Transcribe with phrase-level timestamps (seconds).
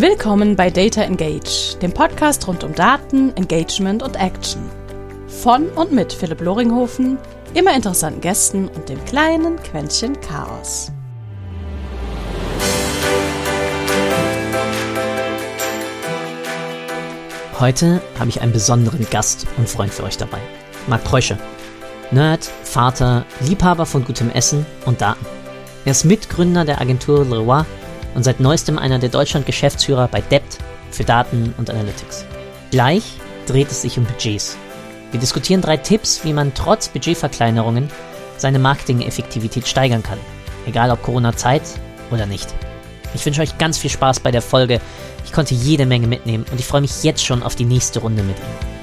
[0.00, 4.62] Willkommen bei Data Engage, dem Podcast rund um Daten, Engagement und Action.
[5.26, 7.18] Von und mit Philipp Loringhofen,
[7.52, 10.90] immer interessanten Gästen und dem kleinen Quäntchen Chaos.
[17.58, 20.40] Heute habe ich einen besonderen Gast und Freund für euch dabei.
[20.86, 21.36] Marc Preusche.
[22.10, 25.26] Nerd, Vater, Liebhaber von gutem Essen und Daten.
[25.84, 27.64] Er ist Mitgründer der Agentur Leroy
[28.14, 30.58] und seit neuestem einer der Deutschland-Geschäftsführer bei Debt
[30.90, 32.24] für Daten und Analytics.
[32.70, 33.04] Gleich
[33.46, 34.56] dreht es sich um Budgets.
[35.10, 37.90] Wir diskutieren drei Tipps, wie man trotz Budgetverkleinerungen
[38.36, 40.18] seine Marketing-Effektivität steigern kann.
[40.66, 41.62] Egal ob Corona-Zeit
[42.10, 42.48] oder nicht.
[43.14, 44.80] Ich wünsche euch ganz viel Spaß bei der Folge.
[45.24, 48.22] Ich konnte jede Menge mitnehmen und ich freue mich jetzt schon auf die nächste Runde
[48.22, 48.79] mit ihm.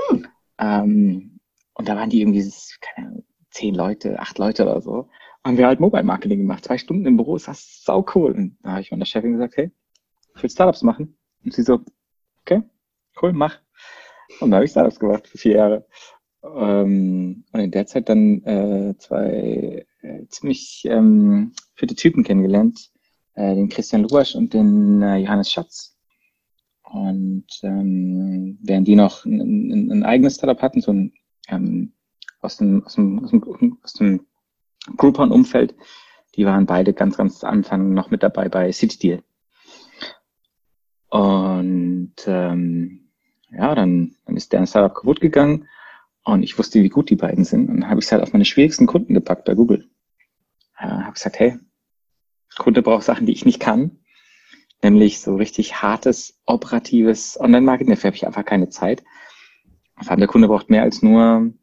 [0.09, 0.27] Hm.
[0.57, 1.39] Ähm,
[1.73, 2.51] und da waren die irgendwie,
[2.81, 5.09] keine Ahnung, zehn Leute, acht Leute oder so.
[5.45, 8.31] Haben wir halt Mobile Marketing gemacht, zwei Stunden im Büro, ist das sau cool.
[8.31, 9.71] Und da habe ich meiner Chefin gesagt, hey,
[10.35, 11.17] ich will Startups machen.
[11.43, 11.81] Und sie so,
[12.41, 12.63] okay,
[13.21, 13.59] cool, mach.
[14.39, 15.87] Und da habe ich Startups gemacht für vier Jahre.
[16.43, 22.91] Ähm, und in der Zeit dann äh, zwei äh, ziemlich ähm, fitte Typen kennengelernt,
[23.33, 25.97] äh, den Christian Luasch und den äh, Johannes Schatz.
[26.83, 31.13] Und ähm, während die noch ein, ein, ein eigenes Startup hatten, so ein
[31.49, 31.93] ähm,
[32.41, 34.25] aus dem, aus dem, aus dem, aus dem
[34.97, 35.75] Groupon-Umfeld,
[36.35, 39.23] die waren beide ganz, ganz Anfang noch mit dabei bei CityDeal.
[41.09, 43.09] Und ähm,
[43.51, 45.67] ja, dann, dann ist deren Startup kaputt gegangen
[46.23, 47.69] und ich wusste, wie gut die beiden sind.
[47.69, 49.89] Und dann habe ich es halt auf meine schwierigsten Kunden gepackt bei Google.
[50.77, 51.57] Äh, habe gesagt, hey,
[52.57, 53.99] Kunde braucht Sachen, die ich nicht kann.
[54.81, 57.93] Nämlich so richtig hartes, operatives Online-Marketing.
[57.93, 59.03] Dafür habe ich einfach keine Zeit.
[60.01, 61.53] Vor allem der Kunde braucht mehr als nur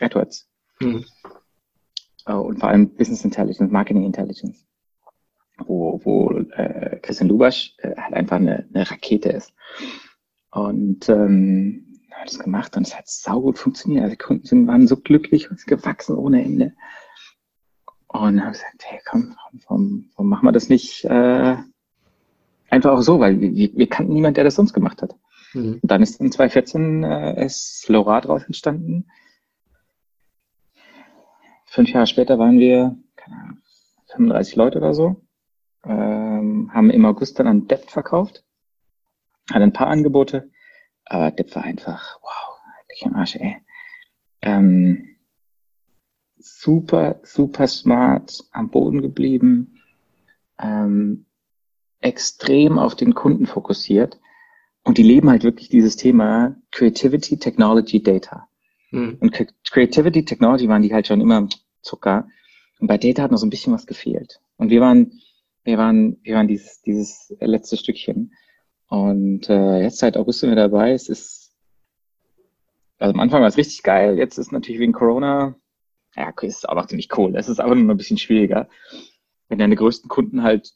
[0.00, 0.48] AdWords.
[0.80, 1.04] Mhm.
[2.24, 4.64] Und vor allem Business Intelligence, Marketing Intelligence.
[5.66, 9.52] Wo, wo äh, Christian Lubasch äh, halt einfach eine, eine Rakete ist.
[10.50, 11.92] Und ähm,
[12.22, 14.04] hat es gemacht und es hat saugut funktioniert.
[14.04, 16.72] Also die Kunden sind, waren so glücklich und gewachsen ohne Ende.
[18.08, 19.36] Und habe gesagt, hey, komm,
[19.66, 21.56] warum, warum machen wir das nicht äh,
[22.68, 25.14] einfach auch so, weil wir, wir kannten niemanden, der das sonst gemacht hat.
[25.54, 25.80] Mhm.
[25.82, 29.06] Und dann ist in 2014 äh, ist Flora draus entstanden.
[31.66, 33.58] Fünf Jahre später waren wir, keine Ahnung,
[34.08, 35.22] 35 Leute oder so,
[35.84, 38.44] ähm, haben im August dann an Debt verkauft,
[39.50, 40.50] hatten ein paar Angebote,
[41.04, 42.58] aber Depp war einfach, wow,
[42.94, 43.56] ich am Arsch, ey.
[44.42, 45.16] Ähm,
[46.38, 49.80] super, super smart, am Boden geblieben,
[50.58, 51.26] ähm,
[52.00, 54.18] extrem auf den Kunden fokussiert.
[54.84, 58.48] Und die leben halt wirklich dieses Thema Creativity, Technology, Data.
[58.90, 59.18] Mhm.
[59.20, 59.32] Und
[59.70, 61.48] Creativity, Technology waren die halt schon immer
[61.82, 62.28] Zucker.
[62.80, 64.40] Und bei Data hat noch so ein bisschen was gefehlt.
[64.56, 65.20] Und wir waren,
[65.64, 68.34] wir waren, wir waren dieses, dieses letzte Stückchen.
[68.88, 70.92] Und äh, jetzt seit August sind wir dabei.
[70.92, 71.54] Es ist,
[72.98, 74.18] also am Anfang war es richtig geil.
[74.18, 75.56] Jetzt ist natürlich wegen Corona
[76.16, 77.34] ja, ist auch noch ziemlich cool.
[77.36, 78.68] Es ist aber nur ein bisschen schwieriger.
[79.48, 80.74] Wenn deine größten Kunden halt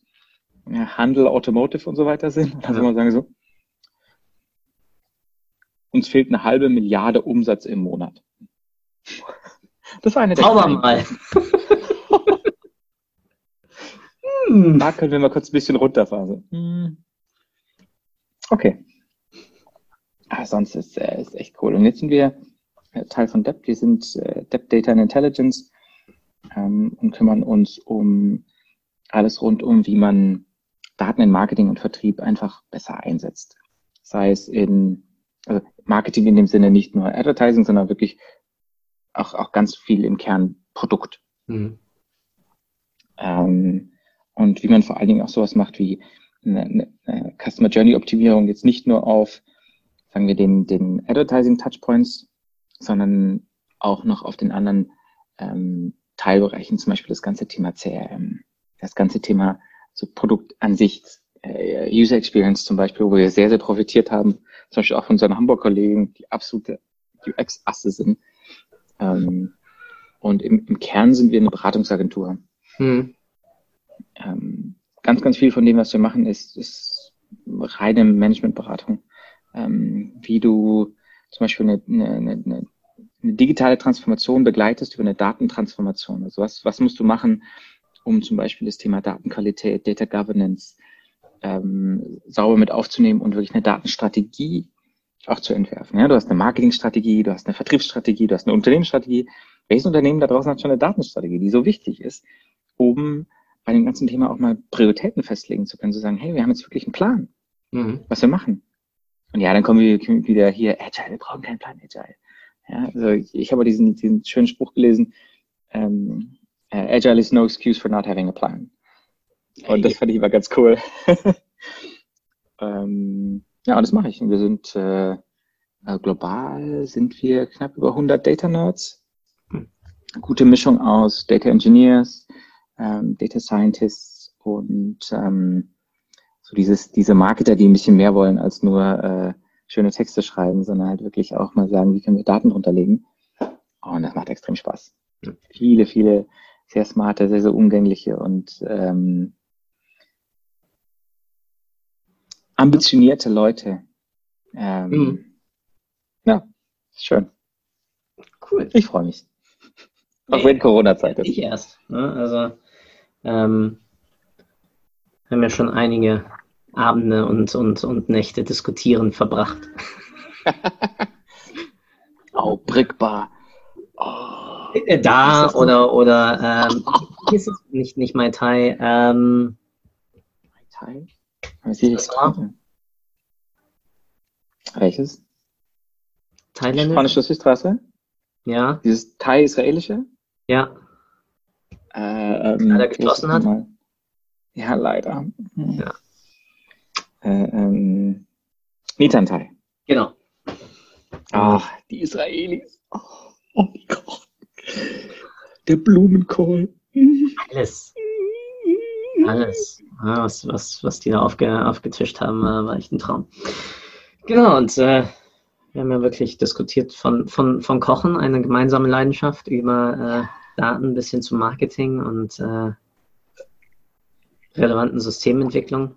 [0.69, 2.75] ja, Handel, Automotive und so weiter sind, dann ja.
[2.75, 3.31] soll man sagen so,
[5.91, 8.23] uns fehlt eine halbe Milliarde Umsatz im Monat.
[10.03, 11.05] Das war eine der wir mal.
[14.47, 14.79] hm.
[14.79, 16.47] Da können wir mal kurz ein bisschen runterfahren.
[16.51, 17.05] Hm.
[18.51, 18.85] Okay.
[20.29, 21.75] Aber sonst ist es äh, echt cool.
[21.75, 22.37] Und jetzt sind wir
[23.09, 23.67] Teil von DEP.
[23.67, 25.71] Wir sind äh, DEP Data and Intelligence
[26.57, 28.45] ähm, und kümmern uns um
[29.11, 30.47] alles rund um, wie man
[30.97, 33.57] Daten in Marketing und Vertrieb einfach besser einsetzt.
[34.03, 35.05] Sei es in
[35.47, 38.19] also Marketing in dem Sinne nicht nur Advertising, sondern wirklich
[39.13, 41.23] auch, auch ganz viel im Kern Produkt.
[41.47, 41.79] Mhm.
[43.19, 43.93] Ähm,
[44.37, 46.01] und wie man vor allen Dingen auch sowas macht wie
[46.45, 49.43] eine, eine Customer Journey Optimierung jetzt nicht nur auf,
[50.13, 52.29] sagen wir, den, den Advertising Touchpoints
[52.79, 53.47] sondern
[53.79, 54.93] auch noch auf den anderen
[55.39, 58.41] ähm, Teilbereichen, zum Beispiel das ganze Thema CRM,
[58.81, 59.61] das ganze Thema
[59.93, 61.03] so Produkt an sich,
[61.43, 64.35] äh, User Experience zum Beispiel, wo wir sehr, sehr profitiert haben,
[64.71, 66.81] zum Beispiel auch von unseren Hamburg-Kollegen, die absolute
[67.27, 68.19] UX-Asse sind.
[68.99, 69.55] Ähm,
[70.21, 72.39] und im, im Kern sind wir eine Beratungsagentur.
[72.77, 73.15] Hm.
[74.17, 77.15] Ähm, ganz, ganz viel von dem, was wir machen, ist, ist
[77.47, 79.03] reine Managementberatung.
[79.55, 80.95] Ähm, wie du
[81.31, 82.67] zum Beispiel eine, eine, eine,
[83.23, 86.25] eine digitale Transformation begleitest über eine Datentransformation.
[86.25, 87.43] Also was, was musst du machen,
[88.05, 90.77] um zum Beispiel das Thema Datenqualität, Data Governance
[91.43, 94.69] ähm, sauber mit aufzunehmen und wirklich eine Datenstrategie
[95.27, 95.99] auch zu entwerfen.
[95.99, 99.29] Ja, du hast eine Marketingstrategie, du hast eine Vertriebsstrategie, du hast eine Unternehmensstrategie.
[99.69, 102.25] Welches Unternehmen da draußen hat schon eine Datenstrategie, die so wichtig ist,
[102.77, 103.27] um
[103.67, 106.51] bei dem ganzen Thema auch mal Prioritäten festlegen zu können, zu sagen, hey, wir haben
[106.51, 107.29] jetzt wirklich einen Plan,
[107.73, 108.01] mhm.
[108.09, 108.63] was wir machen.
[109.35, 112.15] Und ja, dann kommen wir wieder hier, Agile, wir brauchen keinen Plan, Agile.
[112.69, 115.13] Ja, also ich, habe diesen, diesen schönen Spruch gelesen,
[115.71, 116.39] ähm,
[116.71, 118.71] Agile is no excuse for not having a plan.
[119.67, 120.79] Und das fand ich immer ganz cool.
[122.61, 124.21] ähm, ja, und das mache ich.
[124.21, 129.05] Und wir sind äh, äh global sind wir knapp über 100 Data Nerds.
[129.51, 129.69] Hm.
[130.21, 132.27] Gute Mischung aus Data Engineers,
[132.79, 135.75] ähm, Data Scientists und ähm,
[136.43, 139.35] so dieses diese Marketer, die ein bisschen mehr wollen als nur äh,
[139.67, 143.07] schöne Texte schreiben, sondern halt wirklich auch mal sagen, wie können wir Daten runterlegen.
[143.41, 144.95] Oh, und das macht extrem Spaß.
[145.25, 145.37] Hm.
[145.51, 146.27] Viele, viele
[146.67, 149.35] sehr smarte, sehr, sehr umgängliche und ähm,
[152.57, 153.83] ambitionierte Leute.
[154.55, 155.25] Ähm, mhm.
[156.25, 156.47] Ja,
[156.97, 157.31] schön.
[158.51, 158.69] Cool.
[158.73, 159.27] Ich freue mich.
[160.29, 161.29] Auch wenn Corona-Zeit ist.
[161.29, 161.79] Ich erst.
[161.89, 162.13] Ne?
[162.13, 162.57] Also,
[163.27, 163.79] ähm,
[165.31, 166.25] haben ja schon einige
[166.73, 169.59] Abende und, und, und Nächte diskutieren verbracht.
[172.33, 173.31] oh, Brickbar.
[173.97, 176.85] Oh, äh, da oder, oder ähm,
[177.33, 178.77] ist es nicht, nicht Mai Tai.
[178.79, 179.57] Ähm,
[180.55, 181.07] Mai Tai?
[181.65, 182.51] Das war?
[184.75, 185.23] Welches?
[186.55, 186.95] Thailändisch?
[186.95, 187.79] Spanische Südstraße?
[188.45, 188.81] Ja.
[188.85, 190.05] Dieses Thai-Israelische?
[190.47, 190.77] Ja.
[191.97, 193.43] Äh, ähm, leider geschlossen hat?
[193.43, 193.67] Mal?
[194.55, 195.25] Ja, leider.
[195.55, 195.73] Hm.
[195.79, 195.95] Ja.
[197.23, 198.27] Äh, ähm,
[198.99, 199.51] Nitantai.
[199.87, 200.13] Genau.
[201.33, 202.81] Ach, die Israelis.
[202.91, 202.99] Oh,
[203.55, 204.29] oh mein Gott.
[205.67, 206.69] Der Blumenkohl.
[207.51, 207.95] Alles.
[209.27, 209.83] Alles.
[210.05, 213.27] Ja, was, was, was die da aufge, aufgetischt haben, war echt ein Traum.
[214.27, 215.05] Genau, und äh,
[215.73, 220.95] wir haben ja wirklich diskutiert von, von, von Kochen, eine gemeinsame Leidenschaft, über äh, Daten
[220.95, 222.73] bis hin zu Marketing und äh,
[224.55, 225.95] relevanten Systementwicklung.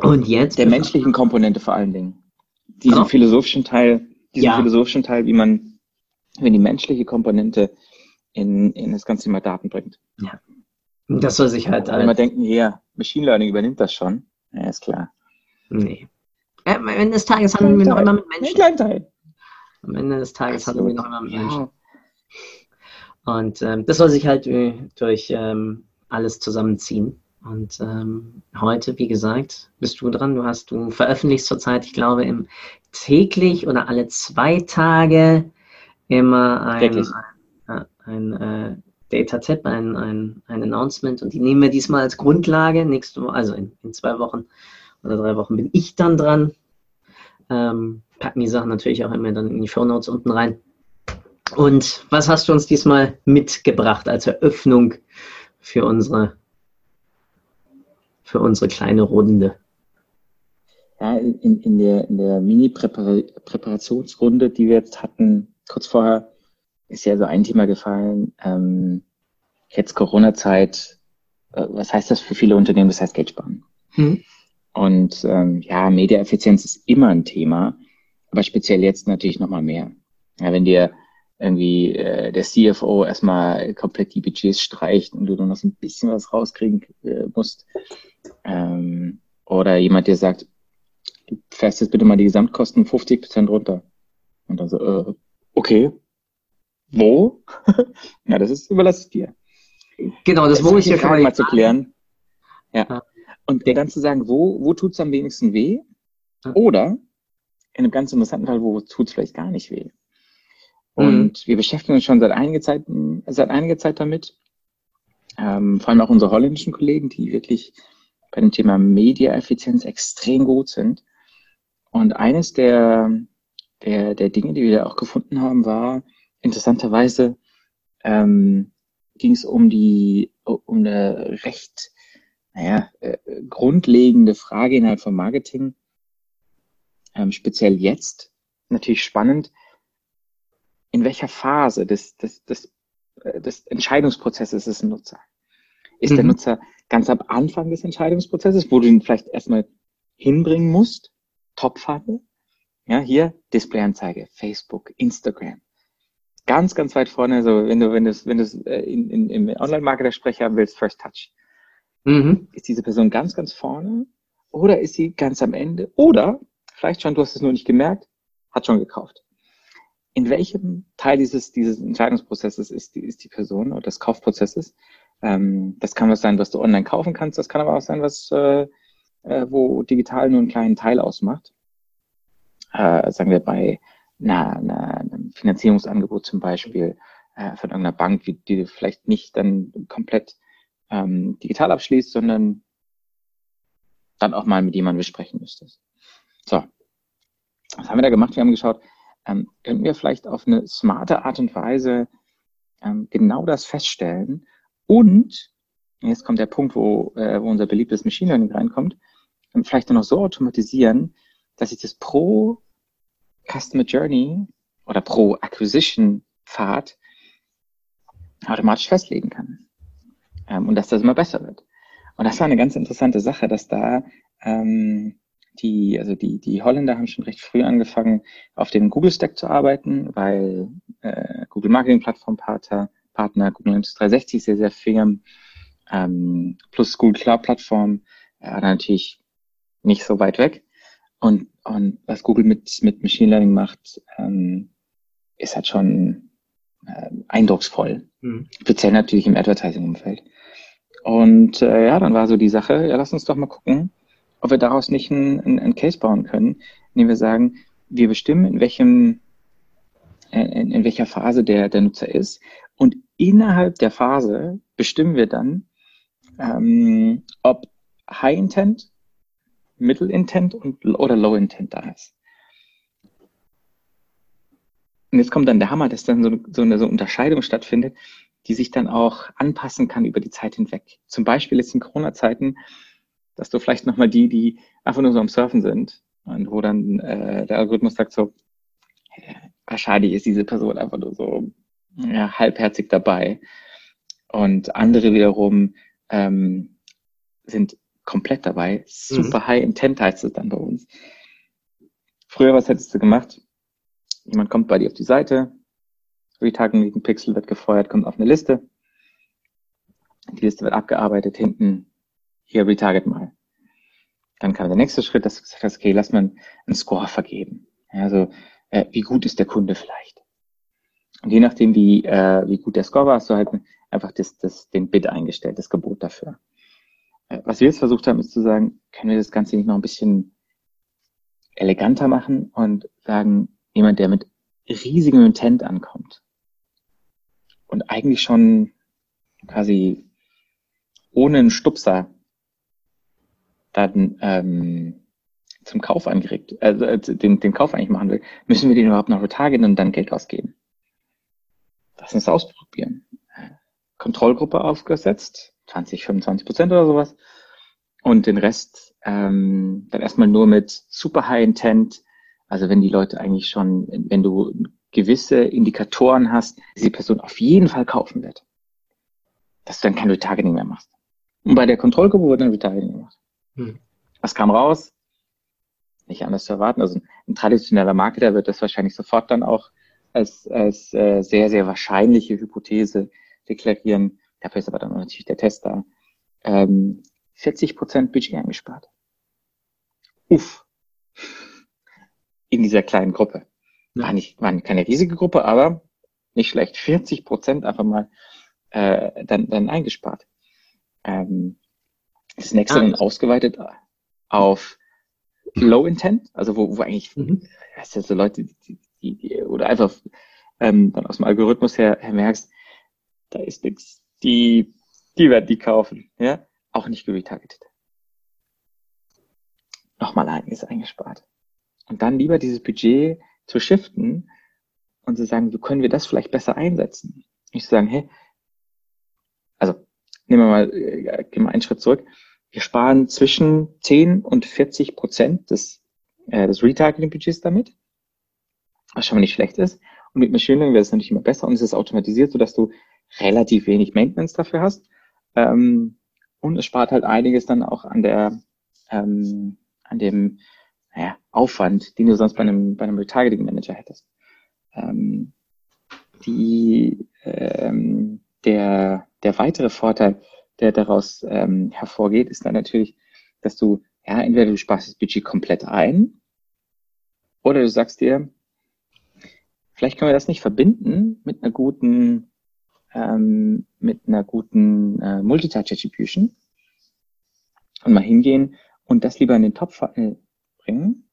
[0.00, 0.58] Und jetzt.
[0.58, 2.22] Der menschlichen Komponente vor allen Dingen.
[2.66, 3.06] Diesen genau.
[3.06, 4.56] philosophischen Teil, diesen ja.
[4.56, 5.78] philosophischen Teil, wie man,
[6.38, 7.74] wenn die menschliche Komponente
[8.32, 9.98] in, in das ganze Thema Daten bringt.
[10.20, 10.40] Ja.
[11.08, 11.88] Das soll sich halt.
[11.88, 14.26] Wenn wir denken, ja, Machine Learning übernimmt das schon.
[14.52, 15.10] Ja, ist klar.
[15.70, 16.08] Nee.
[16.64, 18.54] Äh, am Ende des Tages handeln wir noch immer mit Menschen.
[18.54, 19.12] Kleinen Teil.
[19.82, 21.70] Am Ende des Tages handeln wir noch immer mit Menschen.
[23.28, 27.20] Und ähm, das soll sich halt äh, durch ähm, alles zusammenziehen.
[27.44, 30.34] Und ähm, heute, wie gesagt, bist du dran.
[30.34, 32.48] Du hast, du veröffentlichst zurzeit, ich glaube, im
[32.92, 35.50] täglich oder alle zwei Tage
[36.08, 37.06] immer ein,
[37.66, 38.76] ein, ein, äh,
[39.10, 42.86] Data-Tab, ein, ein, ein Announcement und die nehmen wir diesmal als Grundlage.
[42.86, 44.46] Nächste Woche, also in, in zwei Wochen
[45.04, 46.52] oder drei Wochen bin ich dann dran.
[47.50, 50.60] Ähm, packen die Sachen natürlich auch immer dann in die Show Notes unten rein.
[51.56, 54.94] Und was hast du uns diesmal mitgebracht als Eröffnung
[55.60, 56.36] für unsere,
[58.22, 59.56] für unsere kleine Runde?
[61.00, 66.32] Ja, in, in der, in der Mini-Präparationsrunde, die wir jetzt hatten, kurz vorher,
[66.88, 68.32] ist ja so ein Thema gefallen.
[68.42, 69.02] Ähm,
[69.68, 70.98] jetzt Corona-Zeit,
[71.52, 72.88] äh, was heißt das für viele Unternehmen?
[72.88, 73.64] Das heißt Geld sparen.
[73.90, 74.22] Hm.
[74.72, 77.76] Und ähm, ja, Mediaeffizienz ist immer ein Thema,
[78.30, 79.90] aber speziell jetzt natürlich nochmal mehr.
[80.40, 80.92] Ja, wenn dir
[81.38, 85.74] irgendwie äh, der CFO erstmal komplett die Budgets streicht und du nur noch so ein
[85.74, 87.66] bisschen was rauskriegen äh, musst.
[88.44, 90.46] Ähm, oder jemand dir sagt,
[91.28, 93.82] du fährst jetzt bitte mal die Gesamtkosten 50 Prozent runter.
[94.48, 95.14] Und dann so, äh,
[95.54, 95.92] okay,
[96.90, 97.42] wo?
[98.26, 99.34] ja, das ist, überlasse ich dir.
[100.24, 101.94] Genau, das, das Wo ist ja schon mal zu klären.
[102.72, 103.02] Ja.
[103.46, 105.80] Und dann zu sagen, wo, wo tut es am wenigsten weh?
[106.54, 106.98] Oder
[107.72, 109.90] in einem ganz interessanten Fall, wo tut es vielleicht gar nicht weh?
[110.98, 111.46] Und mhm.
[111.46, 112.82] wir beschäftigen uns schon seit einiger Zeit,
[113.26, 114.36] seit einiger Zeit damit.
[115.38, 117.72] Ähm, vor allem auch unsere holländischen Kollegen, die wirklich
[118.32, 121.04] bei dem Thema Mediaeffizienz extrem gut sind.
[121.90, 123.12] Und eines der,
[123.84, 126.02] der, der Dinge, die wir da auch gefunden haben, war,
[126.40, 127.36] interessanterweise
[128.02, 128.72] ähm,
[129.16, 131.92] ging es um die um eine recht
[132.54, 135.76] naja, äh, grundlegende Frage innerhalb von Marketing,
[137.14, 138.32] ähm, speziell jetzt,
[138.68, 139.52] natürlich spannend.
[140.90, 142.72] In welcher Phase des, des, des,
[143.22, 145.20] äh, des Entscheidungsprozesses ist ein Nutzer.
[146.00, 146.16] Ist mhm.
[146.16, 149.68] der Nutzer ganz am Anfang des Entscheidungsprozesses, wo du ihn vielleicht erstmal
[150.16, 151.12] hinbringen musst,
[151.56, 152.20] Topphase,
[152.86, 155.60] ja, hier Displayanzeige, Facebook, Instagram.
[156.46, 159.48] Ganz, ganz weit vorne, also wenn du, wenn du, wenn du äh, in, in, im
[159.48, 161.32] Online-Marketer-Sprech haben willst, First Touch.
[162.04, 162.48] Mhm.
[162.52, 164.06] Ist diese Person ganz, ganz vorne
[164.50, 165.92] oder ist sie ganz am Ende?
[165.96, 166.40] Oder
[166.74, 168.08] vielleicht schon, du hast es nur nicht gemerkt,
[168.50, 169.22] hat schon gekauft.
[170.14, 174.74] In welchem Teil dieses, dieses Entscheidungsprozesses ist die, ist die Person oder des Kaufprozesses?
[175.22, 178.02] Ähm, das kann was sein, was du online kaufen kannst, das kann aber auch sein,
[178.02, 178.66] was äh,
[179.22, 181.52] äh, wo digital nur einen kleinen Teil ausmacht
[182.72, 183.80] äh, sagen wir bei
[184.20, 186.98] einer, einer, einem Finanzierungsangebot zum Beispiel
[187.36, 190.36] äh, von irgendeiner Bank, die, die du vielleicht nicht dann komplett
[190.90, 192.64] ähm, digital abschließt, sondern
[194.18, 195.80] dann auch mal mit jemandem besprechen müsstest.
[196.44, 196.64] So,
[197.76, 198.34] was haben wir da gemacht?
[198.34, 198.80] Wir haben geschaut,
[199.28, 202.08] ähm, können wir vielleicht auf eine smarte Art und Weise
[202.82, 204.46] ähm, genau das feststellen
[204.86, 205.52] und
[206.00, 208.96] jetzt kommt der Punkt, wo, äh, wo unser beliebtes Machine Learning reinkommt,
[209.54, 211.14] ähm, vielleicht dann noch so automatisieren,
[211.56, 212.62] dass ich das pro
[213.50, 214.46] Customer Journey
[214.86, 216.98] oder pro Acquisition Pfad
[218.46, 219.66] automatisch festlegen kann.
[220.46, 221.64] Ähm, und dass das immer besser wird.
[222.16, 224.02] Und das war eine ganz interessante Sache, dass da
[224.42, 225.20] ähm,
[225.62, 228.22] die, also die, die Holländer haben schon recht früh angefangen,
[228.54, 230.68] auf dem Google Stack zu arbeiten, weil
[231.00, 235.22] äh, Google Marketing Plattform Partner, Partner Google Analytics 360 sehr, sehr firm,
[235.90, 238.02] ähm, plus Google Cloud Plattform,
[238.40, 239.20] äh, natürlich
[239.82, 240.64] nicht so weit weg.
[241.20, 244.70] Und, und was Google mit, mit Machine Learning macht, ähm,
[245.36, 246.30] ist halt schon
[246.86, 248.08] äh, eindrucksvoll.
[248.20, 248.46] Mhm.
[248.60, 250.22] Speziell natürlich im Advertising-Umfeld.
[251.04, 253.90] Und äh, ja, dann war so die Sache, ja, lass uns doch mal gucken,
[254.40, 256.60] ob wir daraus nicht ein, ein, ein Case bauen können,
[256.94, 257.56] indem wir sagen,
[257.88, 259.20] wir bestimmen, in welchem
[260.30, 262.40] äh, in, in welcher Phase der, der Nutzer ist.
[262.76, 265.66] Und innerhalb der Phase bestimmen wir dann,
[266.38, 267.66] ähm, ob
[268.10, 268.90] High Intent
[269.78, 272.14] Middle Intent und, oder Low Intent da ist.
[275.10, 277.96] Und jetzt kommt dann der Hammer, dass dann so, so eine so Unterscheidung stattfindet,
[278.46, 280.98] die sich dann auch anpassen kann über die Zeit hinweg.
[281.06, 282.56] Zum Beispiel jetzt in Corona-Zeiten,
[283.38, 286.98] dass du vielleicht nochmal die, die einfach nur so am Surfen sind und wo dann
[287.00, 288.34] äh, der Algorithmus sagt so,
[289.66, 291.50] wahrscheinlich ist diese Person einfach nur so
[291.96, 293.40] ja, halbherzig dabei.
[294.30, 295.74] Und andere wiederum
[296.10, 296.78] ähm,
[297.44, 298.84] sind komplett dabei.
[298.86, 299.46] Super mhm.
[299.46, 300.86] High Intent heißt es dann bei uns.
[302.26, 303.40] Früher, was hättest du gemacht?
[304.24, 305.52] Jemand kommt bei dir auf die Seite,
[306.40, 308.62] Retargeting Pixel wird gefeuert, kommt auf eine Liste.
[310.32, 311.87] Die Liste wird abgearbeitet, hinten
[312.48, 313.32] hier Retarget mal.
[314.40, 316.30] Dann kam der nächste Schritt, dass du gesagt hast, okay, lass mal
[316.66, 317.66] einen Score vergeben.
[317.88, 318.30] Also,
[318.70, 320.22] äh, wie gut ist der Kunde vielleicht?
[321.22, 323.48] Und je nachdem, wie, äh, wie gut der Score war, hast du halt
[323.90, 326.38] einfach das, das, den Bid eingestellt, das Gebot dafür.
[327.28, 329.74] Äh, was wir jetzt versucht haben, ist zu sagen, können wir das Ganze nicht noch
[329.74, 330.34] ein bisschen
[331.54, 334.26] eleganter machen und sagen, jemand, der mit
[334.68, 336.22] riesigem Intent ankommt
[337.66, 338.72] und eigentlich schon
[339.46, 340.08] quasi
[341.10, 342.10] ohne einen Stupser
[343.72, 345.06] dann ähm,
[345.64, 349.08] zum Kauf angeregt, also äh, den, den Kauf eigentlich machen will, müssen wir den überhaupt
[349.08, 350.54] noch retargeten und dann Geld ausgeben.
[351.98, 353.04] Lass uns ausprobieren.
[353.98, 357.16] Kontrollgruppe aufgesetzt, 20, 25 Prozent oder sowas.
[358.02, 362.02] Und den Rest ähm, dann erstmal nur mit super High Intent.
[362.46, 364.52] Also wenn die Leute eigentlich schon, wenn du
[364.92, 368.44] gewisse Indikatoren hast, dass die Person auf jeden Fall kaufen wird,
[369.64, 370.90] dass du dann kein Retargeting mehr machst.
[371.44, 373.18] Und bei der Kontrollgruppe wurde dann Retargeting gemacht.
[373.58, 373.80] Hm.
[374.20, 374.92] Was kam raus?
[376.06, 376.80] Nicht anders zu erwarten.
[376.80, 379.70] Also ein traditioneller Marketer wird das wahrscheinlich sofort dann auch
[380.12, 383.10] als, als äh, sehr, sehr wahrscheinliche Hypothese
[383.48, 384.20] deklarieren.
[384.40, 385.84] Dafür ist aber dann natürlich der Test da.
[386.44, 387.02] Ähm,
[387.34, 388.88] 40 Prozent Budget eingespart.
[390.28, 390.64] Uff.
[392.48, 393.46] In dieser kleinen Gruppe.
[393.94, 395.82] War nicht, war keine riesige Gruppe, aber
[396.34, 396.76] nicht schlecht.
[396.76, 398.08] 40 Prozent einfach mal
[398.70, 400.26] äh, dann, dann eingespart.
[401.04, 401.58] Ähm,
[402.38, 403.58] das nächste ah, dann ausgeweitet
[404.28, 404.78] auf
[405.54, 407.42] Low Intent, also wo, wo eigentlich, mhm.
[407.76, 409.92] weißt du, so Leute, die, die, die, oder einfach
[410.60, 412.50] ähm, dann aus dem Algorithmus her, her merkst,
[413.30, 414.74] da ist nichts die,
[415.16, 417.60] die werden die kaufen, ja, auch nicht geretargetet.
[420.00, 421.24] Nochmal einiges eingespart.
[421.88, 424.30] Und dann lieber dieses Budget zu shiften
[425.02, 427.24] und zu sagen, wie können wir das vielleicht besser einsetzen?
[427.52, 428.08] Nicht zu sagen, hey,
[429.58, 429.74] also
[430.26, 432.04] nehmen wir mal, äh, gehen wir einen Schritt zurück.
[432.50, 435.82] Wir sparen zwischen 10 und 40 Prozent des,
[436.28, 437.72] äh, des Retargeting-Budgets damit,
[438.94, 439.80] was schon mal nicht schlecht ist.
[440.14, 442.70] Und mit Machine Learning wäre es natürlich immer besser und es ist automatisiert, sodass du
[443.18, 444.86] relativ wenig Maintenance dafür hast.
[445.34, 445.98] Ähm,
[446.40, 448.40] und es spart halt einiges dann auch an der,
[448.90, 450.38] ähm, an dem
[450.94, 454.06] naja, Aufwand, den du sonst bei einem, bei einem Retargeting Manager hättest.
[454.72, 455.32] Ähm,
[456.24, 460.20] die, ähm, der, der weitere Vorteil,
[460.60, 462.96] der daraus ähm, hervorgeht, ist dann natürlich,
[463.40, 466.20] dass du, ja, entweder du sparst das Budget komplett ein
[467.42, 468.28] oder du sagst dir,
[469.72, 472.30] vielleicht können wir das nicht verbinden mit einer guten,
[472.92, 476.36] ähm, mit einer guten äh, Multitouch Attribution
[477.84, 480.16] und mal hingehen und das lieber in den Topf äh,
[480.58, 481.08] bringen,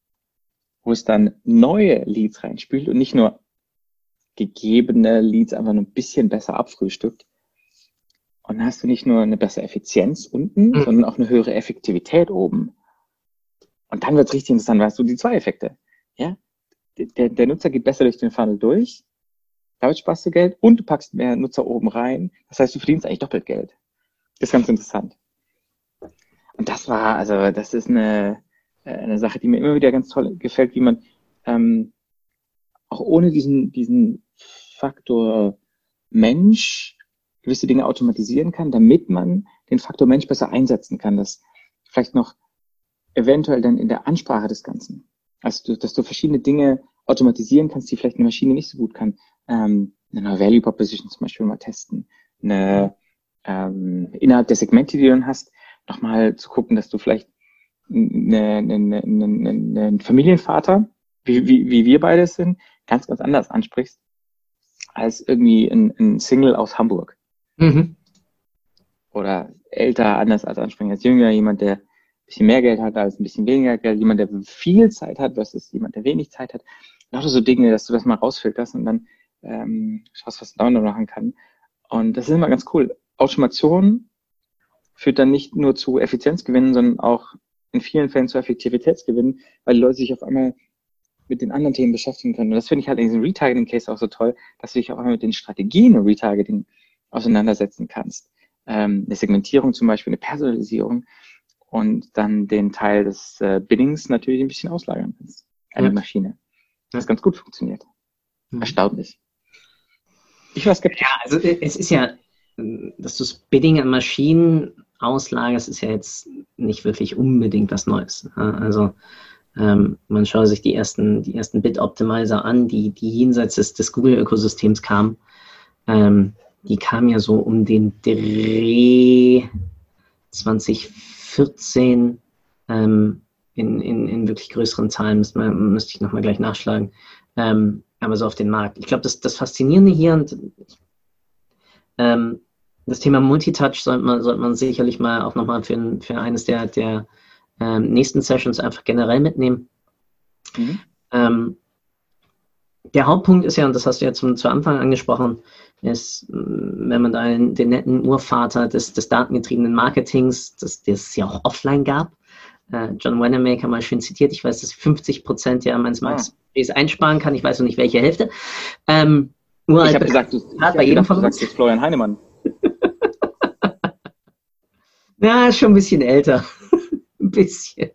[0.83, 3.39] wo es dann neue Leads reinspielt und nicht nur
[4.35, 7.25] gegebene Leads einfach nur ein bisschen besser abfrühstückt.
[8.47, 10.83] Und dann hast du nicht nur eine bessere Effizienz unten, mhm.
[10.83, 12.75] sondern auch eine höhere Effektivität oben.
[13.89, 15.77] Und dann wird es richtig interessant, weißt du, die zwei Effekte.
[16.15, 16.37] Ja?
[16.97, 19.03] Der, der Nutzer geht besser durch den Funnel durch,
[19.79, 22.31] damit sparst du Geld und du packst mehr Nutzer oben rein.
[22.49, 23.75] Das heißt, du verdienst eigentlich doppelt Geld.
[24.39, 25.17] Das ist ganz interessant.
[26.53, 28.43] Und das war, also das ist eine,
[28.83, 31.03] eine Sache, die mir immer wieder ganz toll gefällt, wie man
[31.45, 31.93] ähm,
[32.89, 35.57] auch ohne diesen, diesen Faktor
[36.09, 36.94] Mensch
[37.45, 41.15] gewisse Dinge automatisieren kann, damit man den Faktor Mensch besser einsetzen kann.
[41.15, 41.41] Das
[41.89, 42.35] vielleicht noch
[43.13, 45.09] eventuell dann in der Ansprache des Ganzen.
[45.41, 49.17] Also, dass du verschiedene Dinge automatisieren kannst, die vielleicht eine Maschine nicht so gut kann.
[49.47, 52.07] Ähm, eine Value Proposition zum Beispiel mal testen.
[52.41, 52.95] Eine,
[53.43, 55.51] ähm, innerhalb der Segmente, die du dann hast,
[55.87, 57.29] nochmal zu gucken, dass du vielleicht
[57.89, 60.89] eine, eine, eine, einen Familienvater,
[61.23, 63.99] wie, wie, wie wir beide sind, ganz, ganz anders ansprichst,
[64.93, 67.14] als irgendwie ein, ein Single aus Hamburg.
[67.57, 67.95] Mhm.
[69.11, 71.81] Oder älter anders als ansprechen als jünger, jemand, der ein
[72.25, 75.71] bisschen mehr Geld hat als ein bisschen weniger Geld, jemand, der viel Zeit hat versus
[75.71, 76.63] jemand, der wenig Zeit hat.
[77.11, 79.07] Lauter so Dinge, dass du das mal rausfilterst und dann
[79.43, 81.33] ähm, schaust, was man da machen kann.
[81.89, 82.97] Und das ist immer ganz cool.
[83.17, 84.09] Automation
[84.93, 87.35] führt dann nicht nur zu Effizienzgewinnen, sondern auch
[87.71, 90.55] in vielen Fällen zu Effektivitätsgewinnen, weil die Leute sich auf einmal
[91.27, 92.51] mit den anderen Themen beschäftigen können.
[92.51, 94.97] Und das finde ich halt in diesem Retargeting-Case auch so toll, dass du dich auch
[94.97, 96.65] einmal mit den Strategien im Retargeting
[97.15, 98.29] auseinandersetzen kannst.
[98.67, 101.05] Ähm, eine Segmentierung zum Beispiel, eine Personalisierung
[101.67, 105.91] und dann den Teil des äh, Biddings natürlich ein bisschen auslagern kannst an ja.
[105.91, 106.37] Maschine.
[106.91, 107.83] Das ganz gut funktioniert.
[108.51, 108.61] Mhm.
[108.61, 109.19] Erstaunlich.
[110.55, 111.01] Ich war skeptisch.
[111.01, 112.13] Ja, also äh, es ist ja,
[112.57, 118.29] dass du das Bidding an Maschinen auslagerst, ist ja jetzt nicht wirklich unbedingt was Neues.
[118.35, 118.93] Also
[119.57, 123.91] ähm, man schaue sich die ersten, die ersten Bit-Optimizer an, die, die jenseits des, des
[123.91, 125.17] Google-Ökosystems kamen.
[125.87, 126.33] Ähm,
[126.67, 129.43] die kamen ja so um den Dreh
[130.31, 132.19] 2014
[132.67, 133.21] ähm,
[133.53, 136.91] in, in, in wirklich größeren Zahlen, müsste, man, müsste ich nochmal gleich nachschlagen,
[137.37, 138.77] ähm, aber so auf den Markt.
[138.77, 140.35] Ich glaube, das, das Faszinierende hier und
[141.97, 142.39] ähm,
[142.85, 146.67] das Thema Multitouch sollte man, sollte man sicherlich mal auch nochmal für, für eines der,
[146.67, 147.07] der
[147.59, 149.69] ähm, nächsten Sessions einfach generell mitnehmen.
[150.57, 150.79] Mhm.
[152.93, 155.39] Der Hauptpunkt ist ja, und das hast du ja zum, zu Anfang angesprochen,
[155.81, 161.25] ist, wenn man da den, netten Urvater des, des datengetriebenen Marketings, das, das es ja
[161.25, 162.11] auch offline gab,
[162.71, 166.33] äh, John Wanamaker mal schön zitiert, ich weiß, dass 50 Prozent ja meines Marktes
[166.69, 166.73] ah.
[166.73, 168.29] einsparen kann, ich weiß noch nicht welche Hälfte.
[168.87, 169.33] Ähm,
[169.67, 172.17] ich habe gesagt, du, ich bei jedem gedacht, du sagst Florian Heinemann.
[175.17, 176.45] Na, schon ein bisschen älter
[177.19, 177.91] ein bisschen.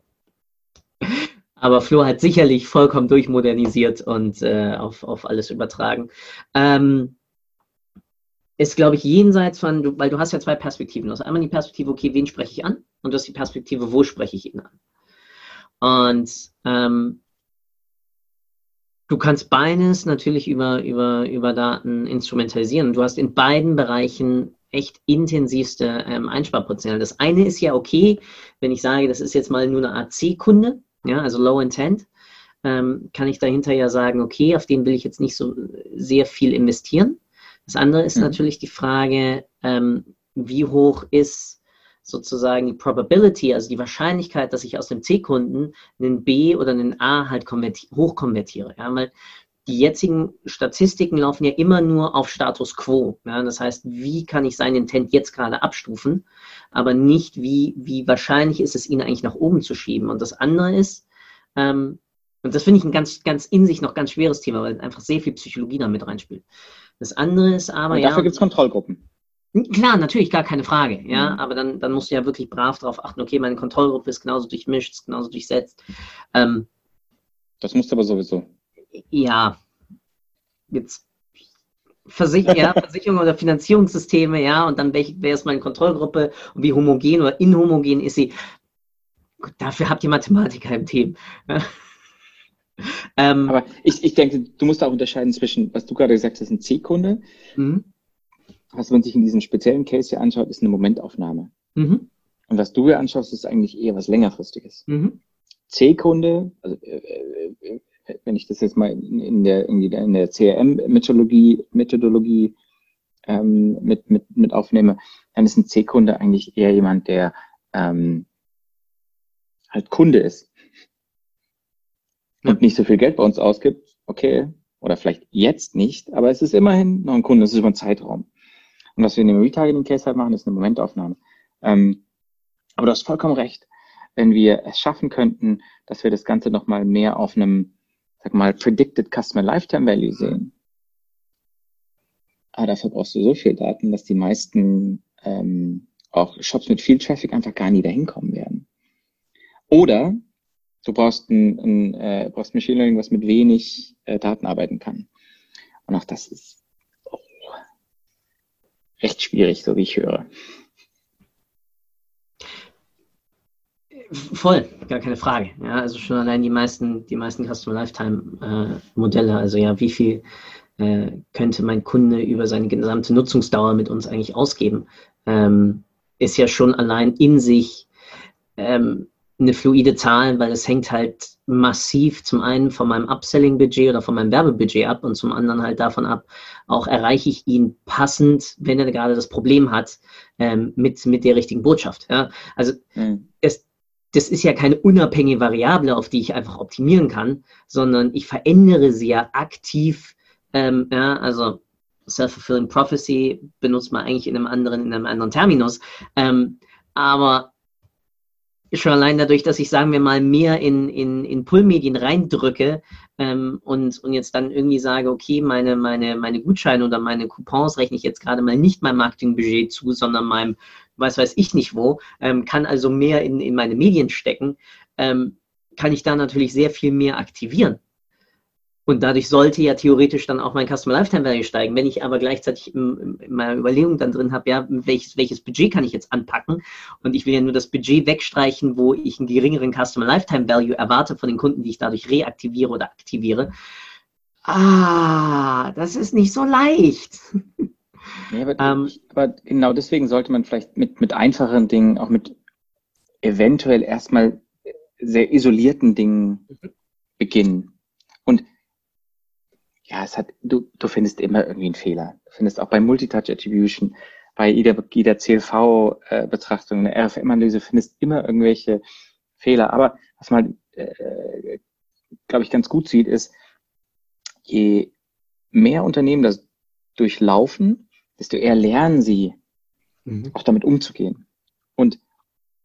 [1.60, 6.08] Aber Flo hat sicherlich vollkommen durchmodernisiert und äh, auf, auf alles übertragen.
[6.54, 7.16] Ähm,
[8.56, 11.08] ist, glaube ich, jenseits von, weil du hast ja zwei Perspektiven.
[11.08, 12.84] Du hast einmal die Perspektive, okay, wen spreche ich an?
[13.02, 14.80] Und du hast die Perspektive, wo spreche ich ihn an?
[15.80, 17.20] Und ähm,
[19.08, 22.94] du kannst beides natürlich über, über, über Daten instrumentalisieren.
[22.94, 26.98] Du hast in beiden Bereichen echt intensivste ähm, Einsparpotenzial.
[26.98, 28.18] Das eine ist ja okay,
[28.60, 32.06] wenn ich sage, das ist jetzt mal nur eine AC-Kunde, ja, also Low Intent,
[32.62, 35.54] ähm, kann ich dahinter ja sagen, okay, auf den will ich jetzt nicht so
[35.94, 37.18] sehr viel investieren.
[37.66, 38.24] Das andere ist mhm.
[38.24, 41.60] natürlich die Frage, ähm, wie hoch ist
[42.02, 47.00] sozusagen die Probability, also die Wahrscheinlichkeit, dass ich aus dem C-Kunden einen B oder einen
[47.00, 48.74] A halt hochkonvertiere.
[48.76, 49.12] Ja, weil
[49.68, 53.20] die jetzigen Statistiken laufen ja immer nur auf Status quo.
[53.24, 53.42] Ja?
[53.42, 56.26] Das heißt, wie kann ich sein Intent jetzt gerade abstufen,
[56.70, 60.08] aber nicht, wie, wie wahrscheinlich ist es, ihn eigentlich nach oben zu schieben.
[60.10, 61.06] Und das andere ist,
[61.56, 61.98] ähm,
[62.42, 65.00] und das finde ich ein ganz, ganz in sich noch ganz schweres Thema, weil einfach
[65.00, 66.44] sehr viel Psychologie da mit reinspielt.
[66.98, 67.96] Das andere ist aber.
[67.96, 69.08] Und dafür ja, gibt es Kontrollgruppen.
[69.72, 71.38] Klar, natürlich, gar keine Frage, ja, mhm.
[71.40, 74.48] aber dann, dann musst du ja wirklich brav darauf achten, okay, meine Kontrollgruppe ist genauso
[74.48, 75.82] durchmischt, ist genauso durchsetzt.
[76.34, 76.68] Ähm,
[77.58, 78.46] das musst du aber sowieso.
[79.10, 79.58] Ja,
[80.68, 81.06] jetzt
[82.06, 87.20] Versich ja, Versicherung oder Finanzierungssysteme, ja, und dann wer ist meine Kontrollgruppe und wie homogen
[87.20, 88.32] oder inhomogen ist sie.
[89.40, 91.16] Gut, dafür habt ihr Mathematiker im Team.
[93.16, 96.50] ähm, Aber ich, ich denke, du musst auch unterscheiden zwischen, was du gerade gesagt hast,
[96.50, 97.20] ein C-Kunde.
[97.56, 97.84] Mhm.
[98.72, 101.50] Was man sich in diesem speziellen Case hier anschaut, ist eine Momentaufnahme.
[101.74, 102.10] Mhm.
[102.48, 104.84] Und was du hier anschaust, ist eigentlich eher was längerfristiges.
[104.86, 105.22] Mhm.
[105.68, 106.96] C-Kunde, also äh,
[107.60, 107.80] äh,
[108.24, 112.54] wenn ich das jetzt mal in der, in der CRM-Methodologie Methodologie,
[113.26, 114.96] ähm, mit, mit, mit aufnehme,
[115.34, 117.34] dann ist ein C-Kunde eigentlich eher jemand, der
[117.72, 118.26] ähm,
[119.68, 120.52] halt Kunde ist
[122.44, 124.48] und nicht so viel Geld bei uns ausgibt, okay,
[124.80, 127.74] oder vielleicht jetzt nicht, aber es ist immerhin noch ein Kunde, es ist über einen
[127.74, 128.30] Zeitraum.
[128.96, 131.16] Und was wir in dem Retargeting-Case halt machen, ist eine Momentaufnahme.
[131.62, 132.06] Ähm,
[132.76, 133.68] aber du hast vollkommen recht.
[134.14, 137.74] Wenn wir es schaffen könnten, dass wir das Ganze nochmal mehr auf einem
[138.22, 140.52] sag mal, Predicted Customer Lifetime Value sehen.
[142.52, 146.98] Aber dafür brauchst du so viel Daten, dass die meisten ähm, auch Shops mit viel
[146.98, 148.66] Traffic einfach gar nie dahin kommen werden.
[149.68, 150.14] Oder
[150.84, 155.08] du brauchst ein, ein äh, brauchst Machine Learning, was mit wenig äh, Daten arbeiten kann.
[155.86, 156.64] Und auch das ist
[157.04, 157.18] oh,
[159.02, 160.26] recht schwierig, so wie ich höre.
[164.12, 165.50] Voll, gar keine Frage.
[165.62, 169.90] Ja, also schon allein die meisten, die meisten Customer Lifetime äh, Modelle, also ja, wie
[169.90, 170.22] viel
[170.78, 174.86] äh, könnte mein Kunde über seine gesamte Nutzungsdauer mit uns eigentlich ausgeben,
[175.26, 175.84] ähm,
[176.18, 177.86] ist ja schon allein in sich
[178.56, 179.06] ähm,
[179.38, 184.14] eine fluide Zahl, weil es hängt halt massiv zum einen von meinem Upselling-Budget oder von
[184.14, 186.26] meinem Werbebudget ab und zum anderen halt davon ab,
[186.66, 189.98] auch erreiche ich ihn passend, wenn er gerade das Problem hat,
[190.38, 192.06] ähm, mit, mit der richtigen Botschaft.
[192.10, 192.30] Ja?
[192.54, 193.29] Also mhm.
[194.12, 198.92] Das ist ja keine unabhängige Variable, auf die ich einfach optimieren kann, sondern ich verändere
[198.92, 200.16] sie ja aktiv.
[200.52, 201.62] Ähm, ja, also
[202.08, 205.80] Self-Fulfilling Prophecy benutzt man eigentlich in einem anderen, in einem anderen Terminus.
[206.16, 206.58] Ähm,
[206.94, 207.52] aber
[208.72, 212.82] schon allein dadurch, dass ich, sagen wir mal, mehr in, in, in Pull-Medien reindrücke
[213.18, 217.78] ähm, und, und jetzt dann irgendwie sage, okay, meine, meine, meine Gutscheine oder meine Coupons
[217.78, 220.56] rechne ich jetzt gerade mal nicht meinem Marketingbudget zu, sondern meinem
[221.00, 224.56] was weiß ich nicht wo, ähm, kann also mehr in, in meine Medien stecken,
[224.96, 225.38] ähm,
[225.76, 227.80] kann ich da natürlich sehr viel mehr aktivieren.
[228.90, 231.76] Und dadurch sollte ja theoretisch dann auch mein Customer Lifetime Value steigen.
[231.76, 235.72] Wenn ich aber gleichzeitig in, in meiner Überlegung dann drin habe, ja, welches, welches Budget
[235.72, 236.62] kann ich jetzt anpacken?
[237.04, 240.76] Und ich will ja nur das Budget wegstreichen, wo ich einen geringeren Customer Lifetime Value
[240.76, 243.52] erwarte von den Kunden, die ich dadurch reaktiviere oder aktiviere.
[244.42, 247.20] Ah, das ist nicht so leicht.
[248.30, 252.36] Nee, aber, ähm, aber, genau deswegen sollte man vielleicht mit, mit einfacheren Dingen, auch mit
[253.20, 254.40] eventuell erstmal
[254.98, 256.46] sehr isolierten Dingen
[257.18, 257.78] beginnen.
[258.24, 258.44] Und
[259.84, 262.20] ja, es hat, du, du findest immer irgendwie einen Fehler.
[262.26, 263.96] Du findest auch bei Multitouch Attribution,
[264.34, 268.80] bei jeder, jeder CLV-Betrachtung, eine RFM-Analyse, findest immer irgendwelche
[269.36, 269.72] Fehler.
[269.72, 271.58] Aber was man, äh,
[272.28, 273.34] glaube ich, ganz gut sieht, ist,
[274.42, 274.92] je
[275.50, 276.48] mehr Unternehmen das
[276.96, 277.89] durchlaufen,
[278.20, 279.34] desto eher lernen sie,
[280.04, 280.30] mhm.
[280.34, 281.26] auch damit umzugehen.
[281.74, 281.98] Und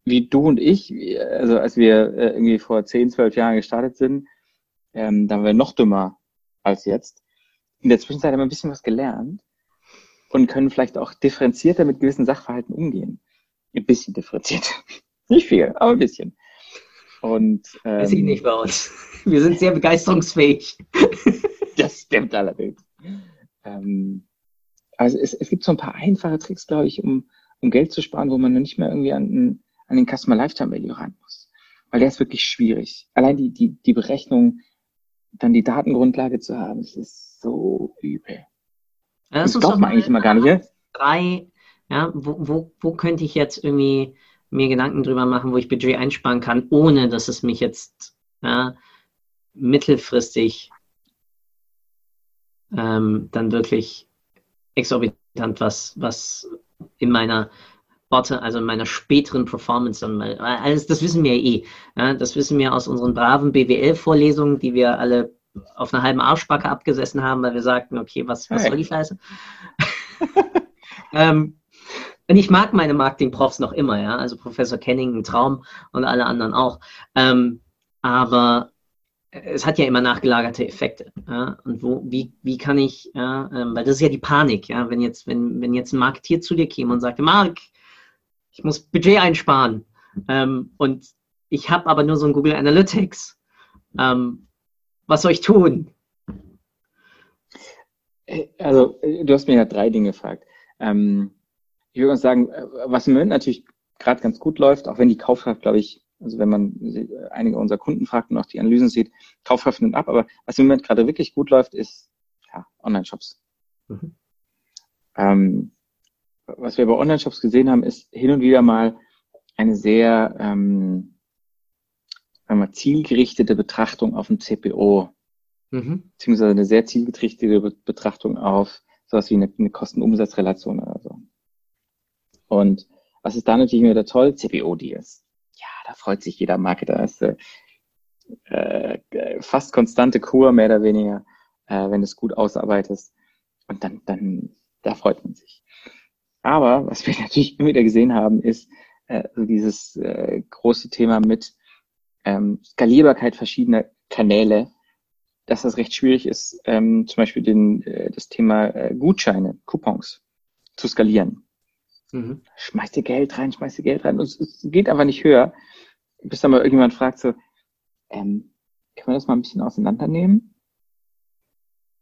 [0.04, 4.28] wie du und ich, also als wir äh, irgendwie vor 10, 12 Jahren gestartet sind,
[4.94, 6.20] ähm, da waren wir noch dümmer
[6.62, 7.24] als jetzt.
[7.80, 9.42] In der Zwischenzeit haben wir ein bisschen was gelernt
[10.30, 13.22] und können vielleicht auch differenzierter mit gewissen Sachverhalten umgehen.
[13.74, 14.70] Ein bisschen differenziert.
[15.30, 16.36] Nicht viel, aber ein bisschen.
[17.22, 18.92] Und, ähm, das sieht nicht bei uns.
[19.26, 20.78] Wir sind sehr begeisterungsfähig.
[21.78, 22.80] das stimmt allerdings.
[23.64, 24.28] Ähm,
[24.98, 27.30] also es, es gibt so ein paar einfache Tricks, glaube ich, um,
[27.62, 30.72] um Geld zu sparen, wo man noch nicht mehr irgendwie an, an den Customer Lifetime
[30.72, 31.50] Value ran muss.
[31.92, 33.08] Weil der ist wirklich schwierig.
[33.14, 34.60] Allein die, die, die Berechnung,
[35.32, 38.46] dann die Datengrundlage zu haben, das ist so übel.
[39.32, 40.62] Ja, das, das glaubt man eigentlich immer gar nicht, ja?
[40.94, 41.48] Drei,
[41.90, 44.16] ja, wo, wo, wo könnte ich jetzt irgendwie
[44.50, 48.76] mir Gedanken drüber machen, wo ich Budget einsparen kann, ohne dass es mich jetzt ja,
[49.54, 50.72] mittelfristig
[52.76, 54.08] ähm, dann wirklich
[54.76, 56.48] exorbitant, was, was
[56.98, 57.50] in meiner
[58.10, 61.66] Worte, also in meiner späteren Performance dann mal, alles, das wissen wir eh.
[61.98, 65.34] Ja, das wissen wir aus unseren braven BWL-Vorlesungen, die wir alle
[65.76, 68.70] auf einer halben Arschbacke abgesessen haben, weil wir sagten, okay, was, was hey.
[68.70, 69.18] soll die Scheiße?
[71.14, 71.60] ähm,
[72.28, 76.26] und ich mag meine Marketing-Profs noch immer, ja, also Professor Kenning, ein Traum und alle
[76.26, 76.80] anderen auch.
[77.16, 77.62] Ähm,
[78.02, 78.72] aber
[79.44, 81.12] es hat ja immer nachgelagerte Effekte.
[81.28, 81.58] Ja?
[81.66, 84.90] Und wo, wie, wie kann ich, ja, ähm, weil das ist ja die Panik, ja,
[84.90, 87.60] wenn jetzt, wenn, wenn jetzt ein Marketier zu dir käme und sagte, Mark,
[88.52, 89.86] ich muss Budget einsparen
[90.28, 91.08] ähm, und
[91.50, 93.38] ich habe aber nur so ein Google Analytics.
[94.00, 94.48] Ähm,
[95.08, 95.92] was soll ich tun?
[98.26, 100.46] Äh, also, äh, du hast mir ja drei Dinge gefragt.
[100.80, 101.32] Ähm,
[101.94, 103.66] ich würde sagen, äh, was im Moment natürlich
[104.00, 106.74] gerade ganz gut läuft, auch wenn die Kaufkraft, glaube ich, also wenn man
[107.32, 109.12] einige unserer Kunden fragt und auch die Analysen sieht,
[109.44, 112.10] Kaufkraft nimmt ab, aber was im Moment gerade wirklich gut läuft, ist
[112.54, 113.42] ja, Online-Shops.
[113.88, 114.16] Mhm.
[115.18, 115.72] Ähm,
[116.48, 118.98] was wir bei Online-Shops gesehen haben, ist hin und wieder mal
[119.58, 121.16] eine sehr ähm,
[122.48, 125.10] sagen wir, zielgerichtete Betrachtung auf ein CPO,
[125.72, 126.12] mhm.
[126.12, 131.20] beziehungsweise eine sehr zielgerichtete Betrachtung auf sowas wie eine, eine Kosten-Umsatz-Relation oder so.
[132.48, 132.88] Und
[133.24, 134.36] was ist da natürlich wieder toll?
[134.36, 135.25] CPO-Deals.
[135.86, 136.98] Da freut sich jeder Marketer.
[136.98, 137.38] Das ist
[138.46, 141.26] äh, äh, fast konstante Kur, mehr oder weniger,
[141.68, 143.14] äh, wenn du es gut ausarbeitest.
[143.68, 145.64] Und dann, dann, da freut man sich.
[146.42, 148.70] Aber was wir natürlich immer wieder gesehen haben, ist
[149.08, 151.54] äh, so dieses äh, große Thema mit
[152.24, 154.72] ähm, Skalierbarkeit verschiedener Kanäle,
[155.46, 160.24] dass das recht schwierig ist, ähm, zum Beispiel den, äh, das Thema äh, Gutscheine, Coupons
[160.76, 161.46] zu skalieren.
[162.12, 162.42] Mhm.
[162.56, 164.20] Schmeiß dir Geld rein, schmeiß dir Geld rein.
[164.20, 165.54] Und es, es geht einfach nicht höher.
[166.30, 167.34] Bis dann mal irgendjemand fragt so,
[168.10, 168.54] ähm,
[168.96, 170.56] können wir das mal ein bisschen auseinandernehmen?